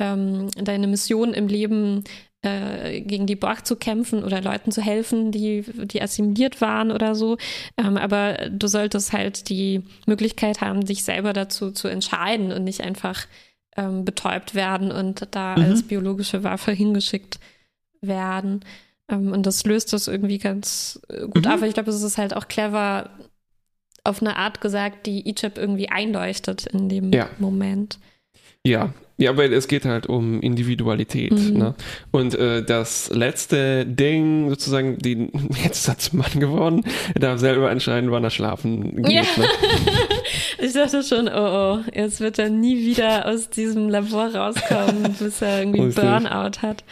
[0.00, 2.02] ähm, deine Mission im Leben
[2.42, 7.14] äh, gegen die Borg zu kämpfen oder Leuten zu helfen, die, die assimiliert waren oder
[7.14, 7.36] so.
[7.76, 12.80] Ähm, aber du solltest halt die Möglichkeit haben, dich selber dazu zu entscheiden und nicht
[12.82, 13.26] einfach
[13.76, 15.62] ähm, betäubt werden und da Mhm.
[15.62, 17.38] als biologische Waffe hingeschickt
[18.00, 18.60] werden.
[19.08, 21.52] Ähm, und das löst das irgendwie ganz äh, gut Mhm.
[21.52, 21.62] auf.
[21.62, 23.10] Ich glaube, es ist halt auch clever
[24.02, 27.28] auf eine Art gesagt, die Ichab irgendwie einleuchtet in dem Ja.
[27.38, 27.98] Moment.
[28.66, 31.32] Ja, ja, weil es geht halt um Individualität.
[31.32, 31.58] Mhm.
[31.58, 31.74] Ne?
[32.10, 35.28] Und äh, das letzte Ding, sozusagen, die,
[35.62, 36.82] jetzt ist er zum Mann geworden,
[37.14, 39.12] er darf selber entscheiden, wann er schlafen geht.
[39.12, 39.22] Ja.
[39.22, 39.46] Ne?
[40.62, 45.42] Ich dachte schon, oh oh, jetzt wird er nie wieder aus diesem Labor rauskommen, bis
[45.42, 46.04] er irgendwie Richtig.
[46.04, 46.84] Burnout hat.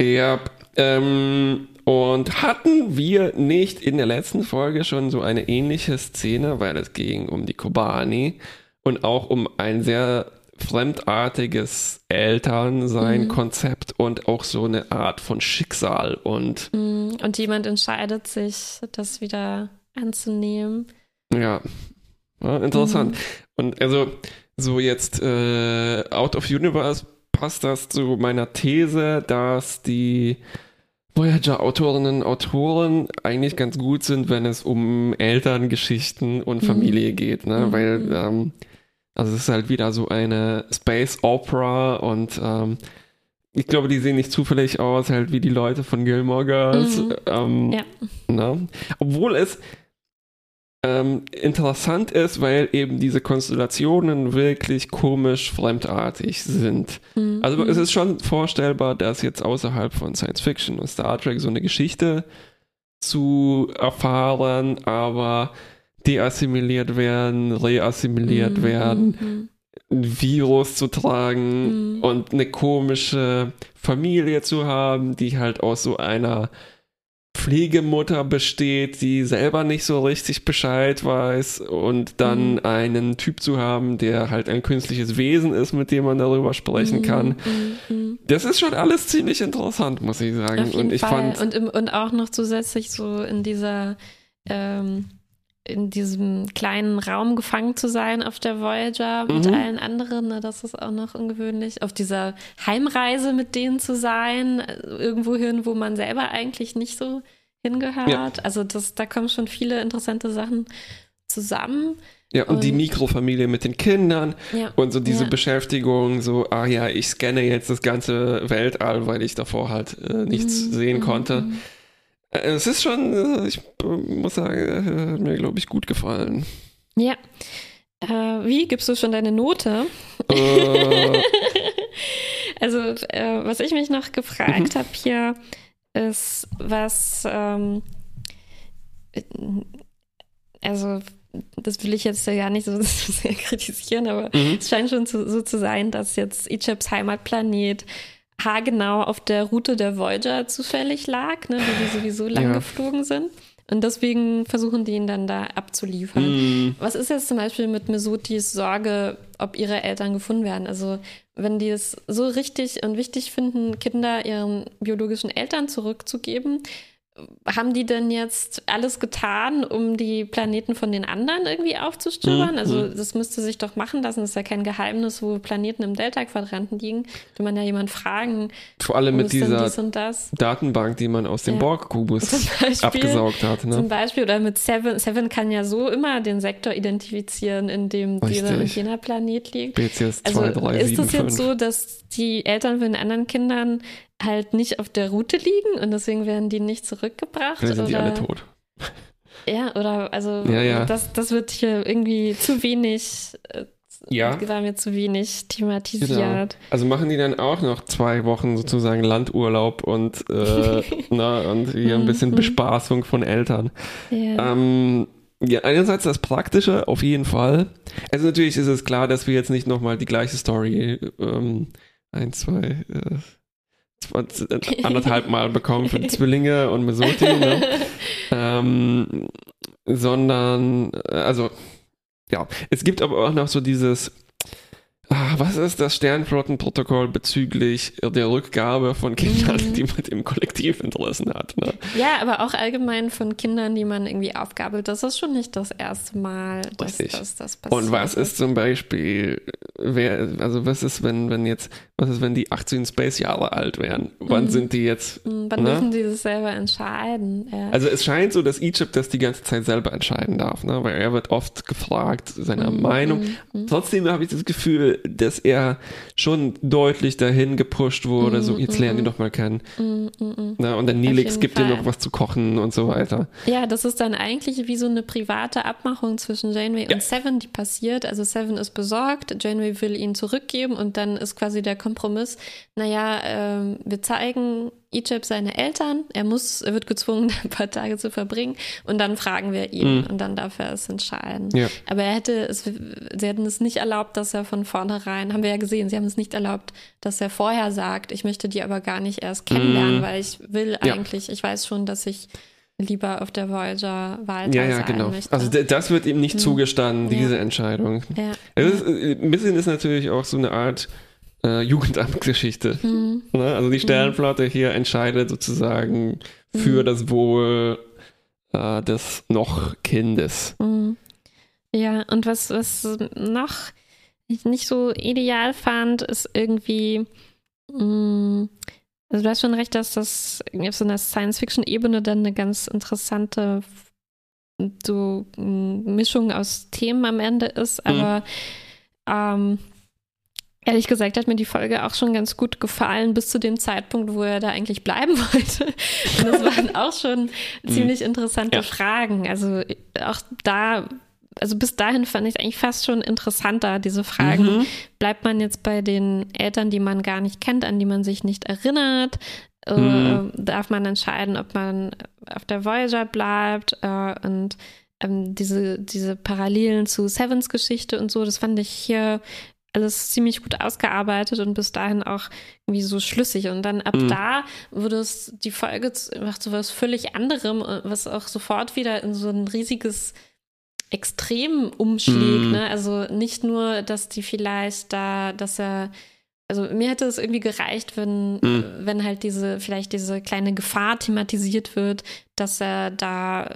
[0.00, 0.40] Ja,
[0.76, 6.76] ähm, und hatten wir nicht in der letzten Folge schon so eine ähnliche Szene, weil
[6.76, 8.38] es ging um die Kobani
[8.82, 16.70] und auch um ein sehr fremdartiges Elternsein-Konzept und auch so eine Art von Schicksal und
[16.72, 20.86] Mm, Und jemand entscheidet sich, das wieder anzunehmen.
[21.32, 21.60] Ja,
[22.42, 23.16] ja interessant.
[23.56, 24.10] Und also,
[24.56, 30.36] so jetzt äh, out of universe passt das zu meiner These, dass die
[31.14, 36.66] Voyager-Autorinnen und Autoren eigentlich ganz gut sind, wenn es um Elterngeschichten und Mhm.
[36.66, 37.66] Familie geht, ne?
[37.66, 37.72] Mhm.
[37.72, 38.52] Weil, ähm,
[39.18, 42.78] also es ist halt wieder so eine Space Opera und ähm,
[43.52, 46.98] ich glaube, die sehen nicht zufällig aus, halt wie die Leute von Gilmore Girls.
[46.98, 47.14] Mhm.
[47.26, 47.82] Ähm, Ja.
[48.28, 48.68] Ne?
[48.98, 49.58] Obwohl es
[50.84, 57.00] ähm, interessant ist, weil eben diese Konstellationen wirklich komisch fremdartig sind.
[57.16, 61.40] Mm, Also es ist schon vorstellbar, dass jetzt außerhalb von Science Fiction und Star Trek
[61.40, 62.24] so eine Geschichte
[63.00, 65.52] zu erfahren, aber
[66.06, 69.48] deassimiliert werden, reassimiliert Mm, werden, mm,
[69.94, 72.02] ein Virus zu tragen Mhm.
[72.04, 76.50] und eine komische Familie zu haben, die halt aus so einer
[77.34, 82.60] Pflegemutter besteht, die selber nicht so richtig Bescheid weiß und dann Mhm.
[82.64, 87.02] einen Typ zu haben, der halt ein künstliches Wesen ist, mit dem man darüber sprechen
[87.02, 87.36] kann.
[87.88, 88.18] mm, mm.
[88.26, 90.72] Das ist schon alles ziemlich interessant, muss ich sagen.
[90.72, 91.34] Und ich Fall.
[91.36, 93.96] fand, und, und auch noch zusätzlich so in dieser,
[94.46, 95.04] ähm,
[95.68, 99.54] in diesem kleinen Raum gefangen zu sein auf der Voyager mit Mhm.
[99.54, 101.82] allen anderen, ne, das ist auch noch ungewöhnlich.
[101.82, 102.34] Auf dieser
[102.66, 107.22] Heimreise mit denen zu sein, äh, irgendwo hin, wo man selber eigentlich nicht so
[107.62, 108.08] hingehört.
[108.08, 108.32] Ja.
[108.42, 110.66] Also das, da kommen schon viele interessante Sachen
[111.26, 111.96] zusammen.
[112.32, 114.70] ja, und, die und- Mikrofamilie mit den Kindern Ja.
[114.76, 115.30] und so diese Ja.
[115.30, 120.24] Beschäftigung, so, ah ja, ich scanne jetzt das ganze Weltall, weil ich davor halt äh,
[120.26, 121.40] nichts Mhm, sehen mhm, konnte.
[121.42, 121.58] mhm.
[122.30, 123.12] Äh, Es ist schon,
[123.44, 126.44] äh, ich äh, muss sagen, hat mir, glaube ich, gut gefallen.
[126.96, 127.14] Ja.
[128.00, 129.86] Äh, wie gibst du schon deine Note?
[130.30, 131.22] Äh,
[132.60, 135.34] Also, äh, was ich mich noch gefragt habe hier,
[135.94, 137.82] ist, was, ähm,
[139.12, 139.22] äh,
[140.62, 140.98] also,
[141.56, 144.58] das will ich jetzt ja gar nicht so sehr kritisieren, aber Mhm.
[144.60, 147.84] es scheint schon zu, so zu sein, dass jetzt Egypts Heimatplanet
[148.42, 152.52] haargenau auf der Route der Voyager zufällig lag, ne, die, die sowieso lang Ja.
[152.54, 153.30] geflogen sind.
[153.70, 156.68] Und deswegen versuchen die ihn dann da abzuliefern.
[156.68, 160.66] mh, Was ist jetzt zum Beispiel mit Mesutis Sorge, ob ihre Eltern gefunden werden?
[160.66, 160.98] Also,
[161.34, 166.62] wenn die es so richtig und wichtig finden, Kinder ihren biologischen Eltern zurückzugeben,
[167.46, 172.52] haben die denn jetzt alles getan, um die Planeten von den anderen irgendwie aufzustöbern?
[172.52, 172.96] Mhm, Also, mhm.
[172.96, 174.20] das müsste sich doch machen lassen.
[174.20, 177.02] Das ist ja kein Geheimnis, wo Planeten im Delta-Quadranten liegen.
[177.02, 178.48] Könnte man ja jemand fragen,
[178.80, 180.30] vor allem mit dieser dies und das?
[180.36, 181.60] Datenbank, die man aus dem Ja.
[181.60, 182.30] Borg-Kubus
[182.72, 183.60] Zum abgesaugt hat.
[183.62, 183.82] Zum Ne?
[183.82, 184.98] Beispiel oder mit Seven.
[184.98, 189.78] Seven kann ja so immer den Sektor identifizieren, in dem dieser und jener Planet liegt.
[189.78, 191.32] Also 2, 3, ist 7, das jetzt 5.
[191.32, 193.82] so, dass die Eltern von den anderen Kindern
[194.22, 197.58] halt nicht auf der Route liegen und deswegen werden die nicht zurückgebracht?
[197.58, 198.44] Vielleicht sind die oder, alle tot.
[199.46, 200.84] Ja, oder also Ja, ja.
[200.84, 203.64] Das, das wird hier irgendwie zu wenig, äh,
[204.10, 204.36] Ja.
[204.48, 206.58] war mir zu wenig thematisiert.
[206.70, 211.94] Also machen die dann auch noch zwei Wochen sozusagen Landurlaub und, äh, na, und hier
[211.94, 212.34] ein bisschen Mhm.
[212.34, 213.70] Bespaßung von Eltern.
[214.10, 214.52] Ja.
[214.52, 215.06] Ähm,
[215.40, 217.68] ja, einerseits das Praktische, auf jeden Fall.
[218.10, 221.68] Also natürlich ist es klar, dass wir jetzt nicht nochmal die gleiche Story ähm,
[222.10, 223.16] ein, zwei, zwei, äh,
[224.82, 227.62] anderthalb Mal bekommen für die Zwillinge und Mesoti, ne?
[228.30, 229.28] ähm,
[229.84, 231.50] sondern, äh, also,
[232.30, 234.12] ja, es gibt aber auch noch so dieses,
[235.36, 239.72] was ist das Sternflottenprotokoll bezüglich der Rückgabe von Kindern, Mhm.
[239.74, 241.74] die man im Kollektiv Interessen hat, ne?
[241.96, 244.88] Ja, aber auch allgemein von Kindern, die man irgendwie aufgabelt.
[244.88, 247.82] Das ist schon nicht das erste Mal, dass dass das passiert.
[247.82, 249.40] Und was ist zum Beispiel,
[249.78, 253.78] wer, also was ist, wenn, wenn jetzt, was ist, wenn die 18 Space Jahre alt
[253.78, 254.10] wären?
[254.20, 254.50] Wann Mhm.
[254.50, 255.24] sind die jetzt?
[255.24, 255.70] Hm, Wann ne?
[255.70, 257.48] dürfen die das selber entscheiden?
[257.52, 257.70] Ja.
[257.70, 260.82] Also es scheint so, dass Egypt das die ganze Zeit selber entscheiden darf, ne?
[260.84, 263.20] weil er wird oft gefragt, seiner Mhm, Meinung.
[263.20, 263.66] mhm, mhm.
[263.66, 265.78] Trotzdem habe ich das Gefühl, dass er
[266.16, 269.62] schon deutlich dahin gepusht wurde, so Mhm, jetzt lernen die doch mal kennen.
[269.78, 270.54] Mm, mm, mm.
[270.58, 270.76] Ne?
[270.76, 273.28] Und dann Nilix jeden gibt dir noch was zu kochen und so weiter.
[273.46, 276.94] Ja, das ist dann eigentlich wie so eine private Abmachung zwischen Janeway Ja.
[276.94, 278.06] und Seven, die passiert.
[278.06, 282.36] Also Seven ist besorgt, Janeway will ihn zurückgeben und dann ist quasi der Kompromiss,
[282.76, 287.98] naja, ähm, wir zeigen Egypt seine Eltern, er muss, er wird gezwungen, ein paar Tage
[287.98, 290.06] zu verbringen und dann fragen wir ihn Mhm.
[290.08, 291.50] und dann darf er es entscheiden.
[291.54, 291.68] Ja.
[291.86, 295.50] Aber er hätte, es, sie hätten es nicht erlaubt, dass er von vornherein, haben wir
[295.50, 296.72] ja gesehen, sie haben es nicht erlaubt,
[297.02, 300.02] dass er vorher sagt, ich möchte die aber gar nicht erst kennenlernen, Mhm.
[300.02, 300.94] weil ich will Ja.
[300.94, 302.28] eigentlich, ich weiß schon, dass ich
[302.80, 305.08] lieber auf der Voyager weiter Ja, ja, sein genau.
[305.08, 305.32] möchte.
[305.32, 306.38] Also das wird ihm nicht Mhm.
[306.38, 308.04] zugestanden, diese Entscheidung.
[308.16, 308.32] ja.
[308.54, 310.88] Es ist, äh, ein bisschen ist natürlich auch so eine Art
[311.44, 312.78] äh, Jugendamtgeschichte.
[312.82, 313.22] Mhm.
[313.32, 313.54] Ne?
[313.54, 316.18] Also die Sternflotte hier entscheidet sozusagen
[316.54, 316.86] für Mhm.
[316.86, 317.78] das Wohl
[318.52, 320.56] äh, des noch Kindes.
[320.58, 320.96] Mhm.
[321.74, 323.54] Ja, und was, was noch
[324.26, 327.04] ich nicht so ideal fand, ist irgendwie,
[327.72, 328.48] mh,
[329.10, 333.62] also du hast schon recht, dass das auf so einer Science-Fiction-Ebene dann eine ganz interessante
[334.84, 337.92] so Mischung aus Themen am Ende ist, Mhm.
[338.00, 338.24] aber
[339.06, 339.58] ähm,
[340.68, 344.12] Ehrlich gesagt hat mir die Folge auch schon ganz gut gefallen, bis zu dem Zeitpunkt,
[344.12, 345.64] wo er da eigentlich bleiben wollte.
[345.64, 347.30] Und das waren auch schon
[347.66, 348.62] ziemlich interessante Ja.
[348.62, 349.26] Fragen.
[349.26, 349.62] Also
[350.04, 350.86] auch da,
[351.40, 354.58] also bis dahin fand ich es eigentlich fast schon interessanter, diese Fragen.
[354.58, 354.66] Mhm.
[354.98, 358.22] Bleibt man jetzt bei den Eltern, die man gar nicht kennt, an die man sich
[358.22, 359.18] nicht erinnert?
[359.66, 360.32] Äh, Mhm.
[360.34, 361.92] Darf man entscheiden, ob man
[362.30, 363.74] auf der Voyager bleibt?
[363.80, 364.58] Äh, und
[365.02, 369.22] ähm, diese, diese Parallelen zu Sevens Geschichte und so, das fand ich hier
[369.78, 372.28] alles ziemlich gut ausgearbeitet und bis dahin auch
[372.66, 373.48] irgendwie so schlüssig.
[373.48, 374.08] Und dann ab Mhm.
[374.08, 378.76] da wurde es die Folge zu, macht so was völlig anderem, äh, was auch sofort
[378.76, 380.14] wieder in so ein riesiges
[380.90, 382.46] Extrem umschlägt.
[382.46, 382.52] Mhm.
[382.52, 382.68] Ne?
[382.70, 385.90] Also nicht nur, dass die vielleicht da, dass er
[386.50, 388.64] also mir hätte es irgendwie gereicht, wenn, Mhm.
[388.80, 392.04] wenn halt diese, vielleicht diese kleine Gefahr thematisiert wird,
[392.36, 393.50] dass er da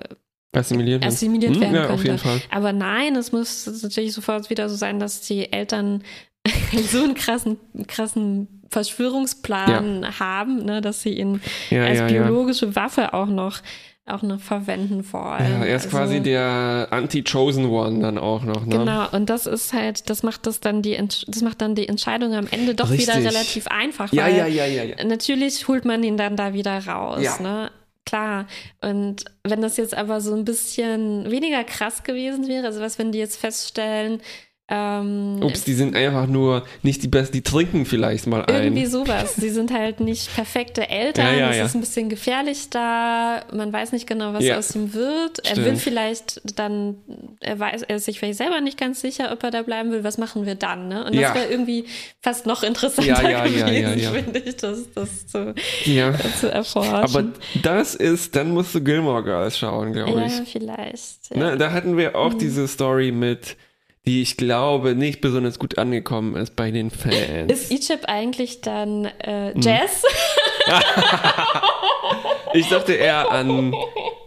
[0.55, 1.13] Assimiliert werden.
[1.13, 1.95] assimiliert Hm, werden Ja, könnte.
[1.95, 2.41] auf jeden Fall.
[2.51, 6.03] Aber nein, es muss natürlich sofort wieder so sein, dass die Eltern
[6.91, 11.41] so einen krassen, krassen Verschwörungsplan haben, ne, dass sie ihn
[11.71, 12.23] Ja, als ja, ja.
[12.25, 13.59] biologische Waffe auch noch,
[14.07, 15.61] auch noch verwenden wollen.
[15.61, 18.79] Ja, er ist Also- quasi der Anti-Chosen One dann auch noch, ne?
[18.79, 20.97] Genau, und das ist halt, das macht das dann die,
[21.27, 23.29] das macht dann die Entscheidung am Ende doch wieder Richtig.
[23.33, 24.13] relativ einfach.
[24.13, 25.05] Ja, weil ja, ja, ja, ja.
[25.05, 27.39] Natürlich holt man ihn dann da wieder raus, Ja.
[27.41, 27.71] ne?
[28.05, 28.47] Klar.
[28.81, 33.13] Und wenn das jetzt aber so ein bisschen weniger krass gewesen wäre, also was, wenn
[33.13, 34.21] die jetzt feststellen,
[34.69, 38.63] ähm, Ups, die sind einfach nur nicht die besten, die trinken vielleicht mal ein.
[38.65, 39.35] irgendwie sowas.
[39.37, 41.65] Sie sind halt nicht perfekte Eltern, Ja, ja, es ja.
[41.67, 45.41] ist ein bisschen gefährlich da, man weiß nicht genau, was aus ihm wird.
[45.41, 45.67] Er Stimmt.
[45.67, 46.97] will vielleicht dann,
[47.41, 50.05] er weiß, er ist sich vielleicht selber nicht ganz sicher, ob er da bleiben will.
[50.05, 50.89] Was machen wir dann?
[50.89, 51.05] Ne?
[51.05, 51.85] Und das wäre irgendwie
[52.23, 55.55] fast noch interessanter gewesen, finde ich, das, das zu,
[55.85, 56.15] Ja.
[56.41, 56.95] zu erforschen.
[56.95, 57.25] Aber
[57.63, 60.51] das ist, dann musst du Gilmore Girls schauen, glaube ja, ich.
[60.51, 61.31] vielleicht.
[61.31, 61.37] Ja.
[61.37, 62.15] Ne, da hatten wir Mhm.
[62.17, 63.57] auch diese Story mit,
[64.05, 67.53] die ich glaube nicht besonders gut angekommen ist bei den Fans.
[67.53, 69.61] Ist Egypt eigentlich dann äh, Hm.
[69.61, 70.03] Jazz?
[72.55, 73.75] ich dachte eher an,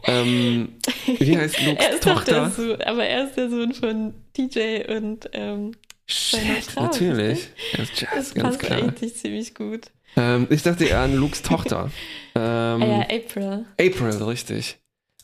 [0.05, 0.69] ähm,
[1.05, 2.49] wie heißt Er Lukes der Tochter?
[2.51, 5.71] Sohn, aber er ist der Sohn von DJ und ähm,
[6.07, 6.39] Shit,
[6.71, 7.49] Frau, natürlich.
[7.73, 8.79] Er ist das Jazz, ganz passt klar.
[8.79, 9.87] eigentlich ziemlich gut.
[10.15, 11.89] Ähm, ich dachte eher an Lukes Tochter.
[12.35, 12.41] Ähm,
[12.83, 13.65] ah ja, April.
[13.79, 14.77] April, richtig.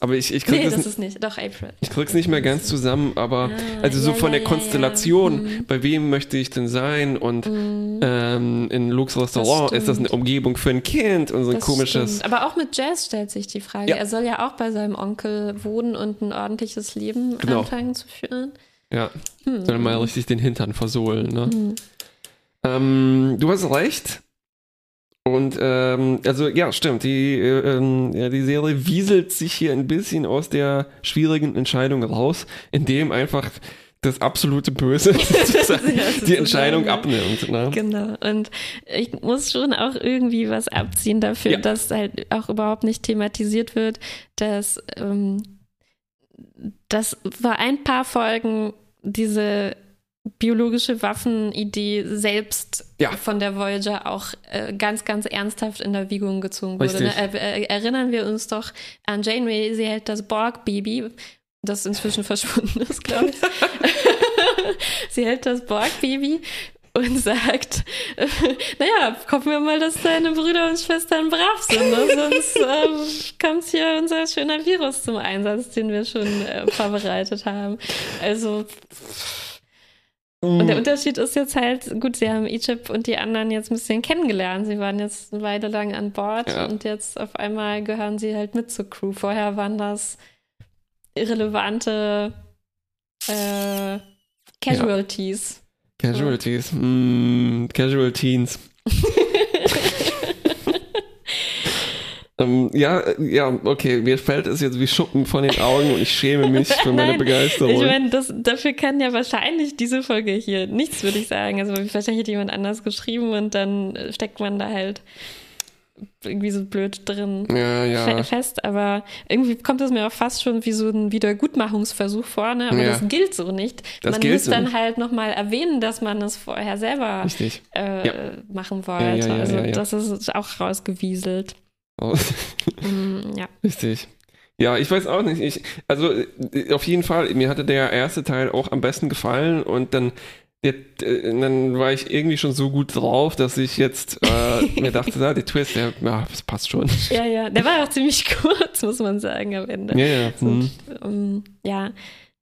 [0.04, 1.24] Aber ich, ich krieg Nee, das, das ist nicht.
[1.24, 1.70] Doch, April.
[1.80, 5.34] ich krieg's nicht mehr ganz zusammen, aber Ah, also so ja, von der ja, Konstellation,
[5.34, 5.60] ja.
[5.60, 5.66] Mhm.
[5.68, 10.10] bei wem möchte ich denn sein und ähm, in Lukes Restaurant ist das eine.
[10.10, 12.18] Umgebung für ein Kind und so ein Das komisches.
[12.18, 12.26] stimmt.
[12.34, 13.96] Aber auch mit Jazz stellt sich die Frage.
[13.96, 17.60] Er soll ja auch bei seinem Onkel wohnen und ein ordentliches Leben Genau.
[17.60, 18.54] anfangen zu führen.
[18.92, 19.12] Ja,
[19.46, 19.66] Hm.
[19.66, 21.76] soll mal richtig den Hintern versohlen, ne?
[22.64, 24.22] Ähm, du hast recht.
[25.24, 29.86] Und ähm, also ja, stimmt, die, äh, ähm, ja, die Serie wieselt sich hier ein
[29.88, 33.50] bisschen aus der schwierigen Entscheidung raus, indem einfach
[34.02, 35.14] das absolute Böse
[36.26, 37.48] die Entscheidung abnimmt.
[37.50, 37.70] Ne?
[37.72, 38.16] Genau.
[38.28, 38.50] Und
[38.88, 41.58] ich muss schon auch irgendwie was abziehen dafür, Ja.
[41.60, 44.00] dass halt auch überhaupt nicht thematisiert wird,
[44.38, 45.44] dass, ähm,
[46.90, 49.76] dass vor ein paar Folgen diese
[50.24, 53.12] biologische Waffenidee selbst Ja.
[53.12, 57.04] von der Voyager auch äh, ganz, ganz ernsthaft in Erwägung gezogen wurde.
[57.04, 57.14] Ne?
[57.16, 58.72] Äh, äh, erinnern wir uns doch
[59.06, 61.10] an Janeway, sie hält das Borg-Baby,
[61.64, 63.36] das inzwischen verschwunden ist, glaube ich.
[65.10, 66.42] sie hält das Borg-Baby
[66.94, 67.84] und sagt,
[68.18, 68.28] äh,
[68.78, 72.08] naja, hoffen wir mal, dass deine Brüder und Schwestern brav sind, ne?
[72.14, 77.78] sonst ähm, kommt hier unser schöner Virus zum Einsatz, den wir schon äh, vorbereitet haben.
[78.22, 78.66] Also
[80.42, 83.76] und der Unterschied ist jetzt halt, gut, sie haben Egypt und die anderen jetzt ein
[83.76, 84.66] bisschen kennengelernt.
[84.66, 86.66] Sie waren jetzt eine Weile lang an Bord Ja.
[86.66, 89.12] und jetzt auf einmal gehören sie halt mit zur Crew.
[89.12, 90.18] Vorher waren das
[91.16, 92.34] irrelevante
[93.28, 94.00] äh,
[94.62, 95.62] Casualties.
[96.00, 96.72] Casualties.
[96.74, 98.58] Mm, Casual Teens.
[102.42, 106.02] ähm, ja, äh, ja, okay, mir fällt es jetzt wie Schuppen von den Augen und
[106.02, 107.72] ich schäme mich für meine Nein, Begeisterung.
[107.74, 111.60] Ich meine, das, dafür kann ja wahrscheinlich diese Folge hier nichts, würde ich sagen.
[111.60, 115.02] Also wahrscheinlich hat jemand anders geschrieben und dann steckt man da halt
[116.24, 117.48] irgendwie so blöd drin.
[117.52, 118.06] ja, ja.
[118.06, 122.56] fe- fest, aber irgendwie kommt es mir auch fast schon wie so ein Wiedergutmachungsversuch vor,
[122.56, 122.70] ne?
[122.72, 122.90] aber Ja.
[122.90, 123.84] das gilt so nicht.
[124.02, 124.74] Das man muss so dann nicht.
[124.74, 127.28] halt nochmal erwähnen, dass man es vorher selber
[127.74, 128.10] äh,
[128.52, 129.32] machen wollte.
[129.32, 131.56] also das ist auch rausgewieselt.
[132.02, 132.16] Oh,
[132.82, 133.48] Mm, ja.
[133.64, 134.08] richtig.
[134.60, 135.40] Ja, ich weiß auch nicht.
[135.42, 139.64] Ich, also äh, auf jeden Fall, mir hatte der erste Teil auch am besten gefallen
[139.64, 140.12] und dann,
[140.64, 144.92] der, äh, dann war ich irgendwie schon so gut drauf, dass ich jetzt äh, mir
[144.92, 146.88] dachte, na, der Twist, der, ja, das passt schon.
[147.10, 149.98] ja, ja, der war auch ziemlich kurz, muss man sagen, am Ende.
[150.00, 150.32] Ja, ja.
[150.40, 150.70] So, hm.
[151.04, 151.92] ähm, ja.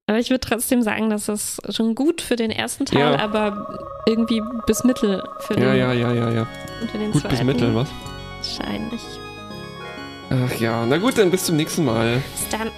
[0.07, 3.19] Aber ich würde trotzdem sagen, dass es schon gut für den ersten Teil, Ja.
[3.19, 6.47] aber irgendwie bis Mittel für den, Ja, ja, ja, ja, ja.
[7.11, 7.29] Gut zweiten.
[7.29, 7.89] bis Mittel, was?
[8.41, 9.01] Wahrscheinlich.
[10.29, 12.21] Ach ja, na gut, dann bis zum nächsten Mal.
[12.35, 12.69] Bis dann.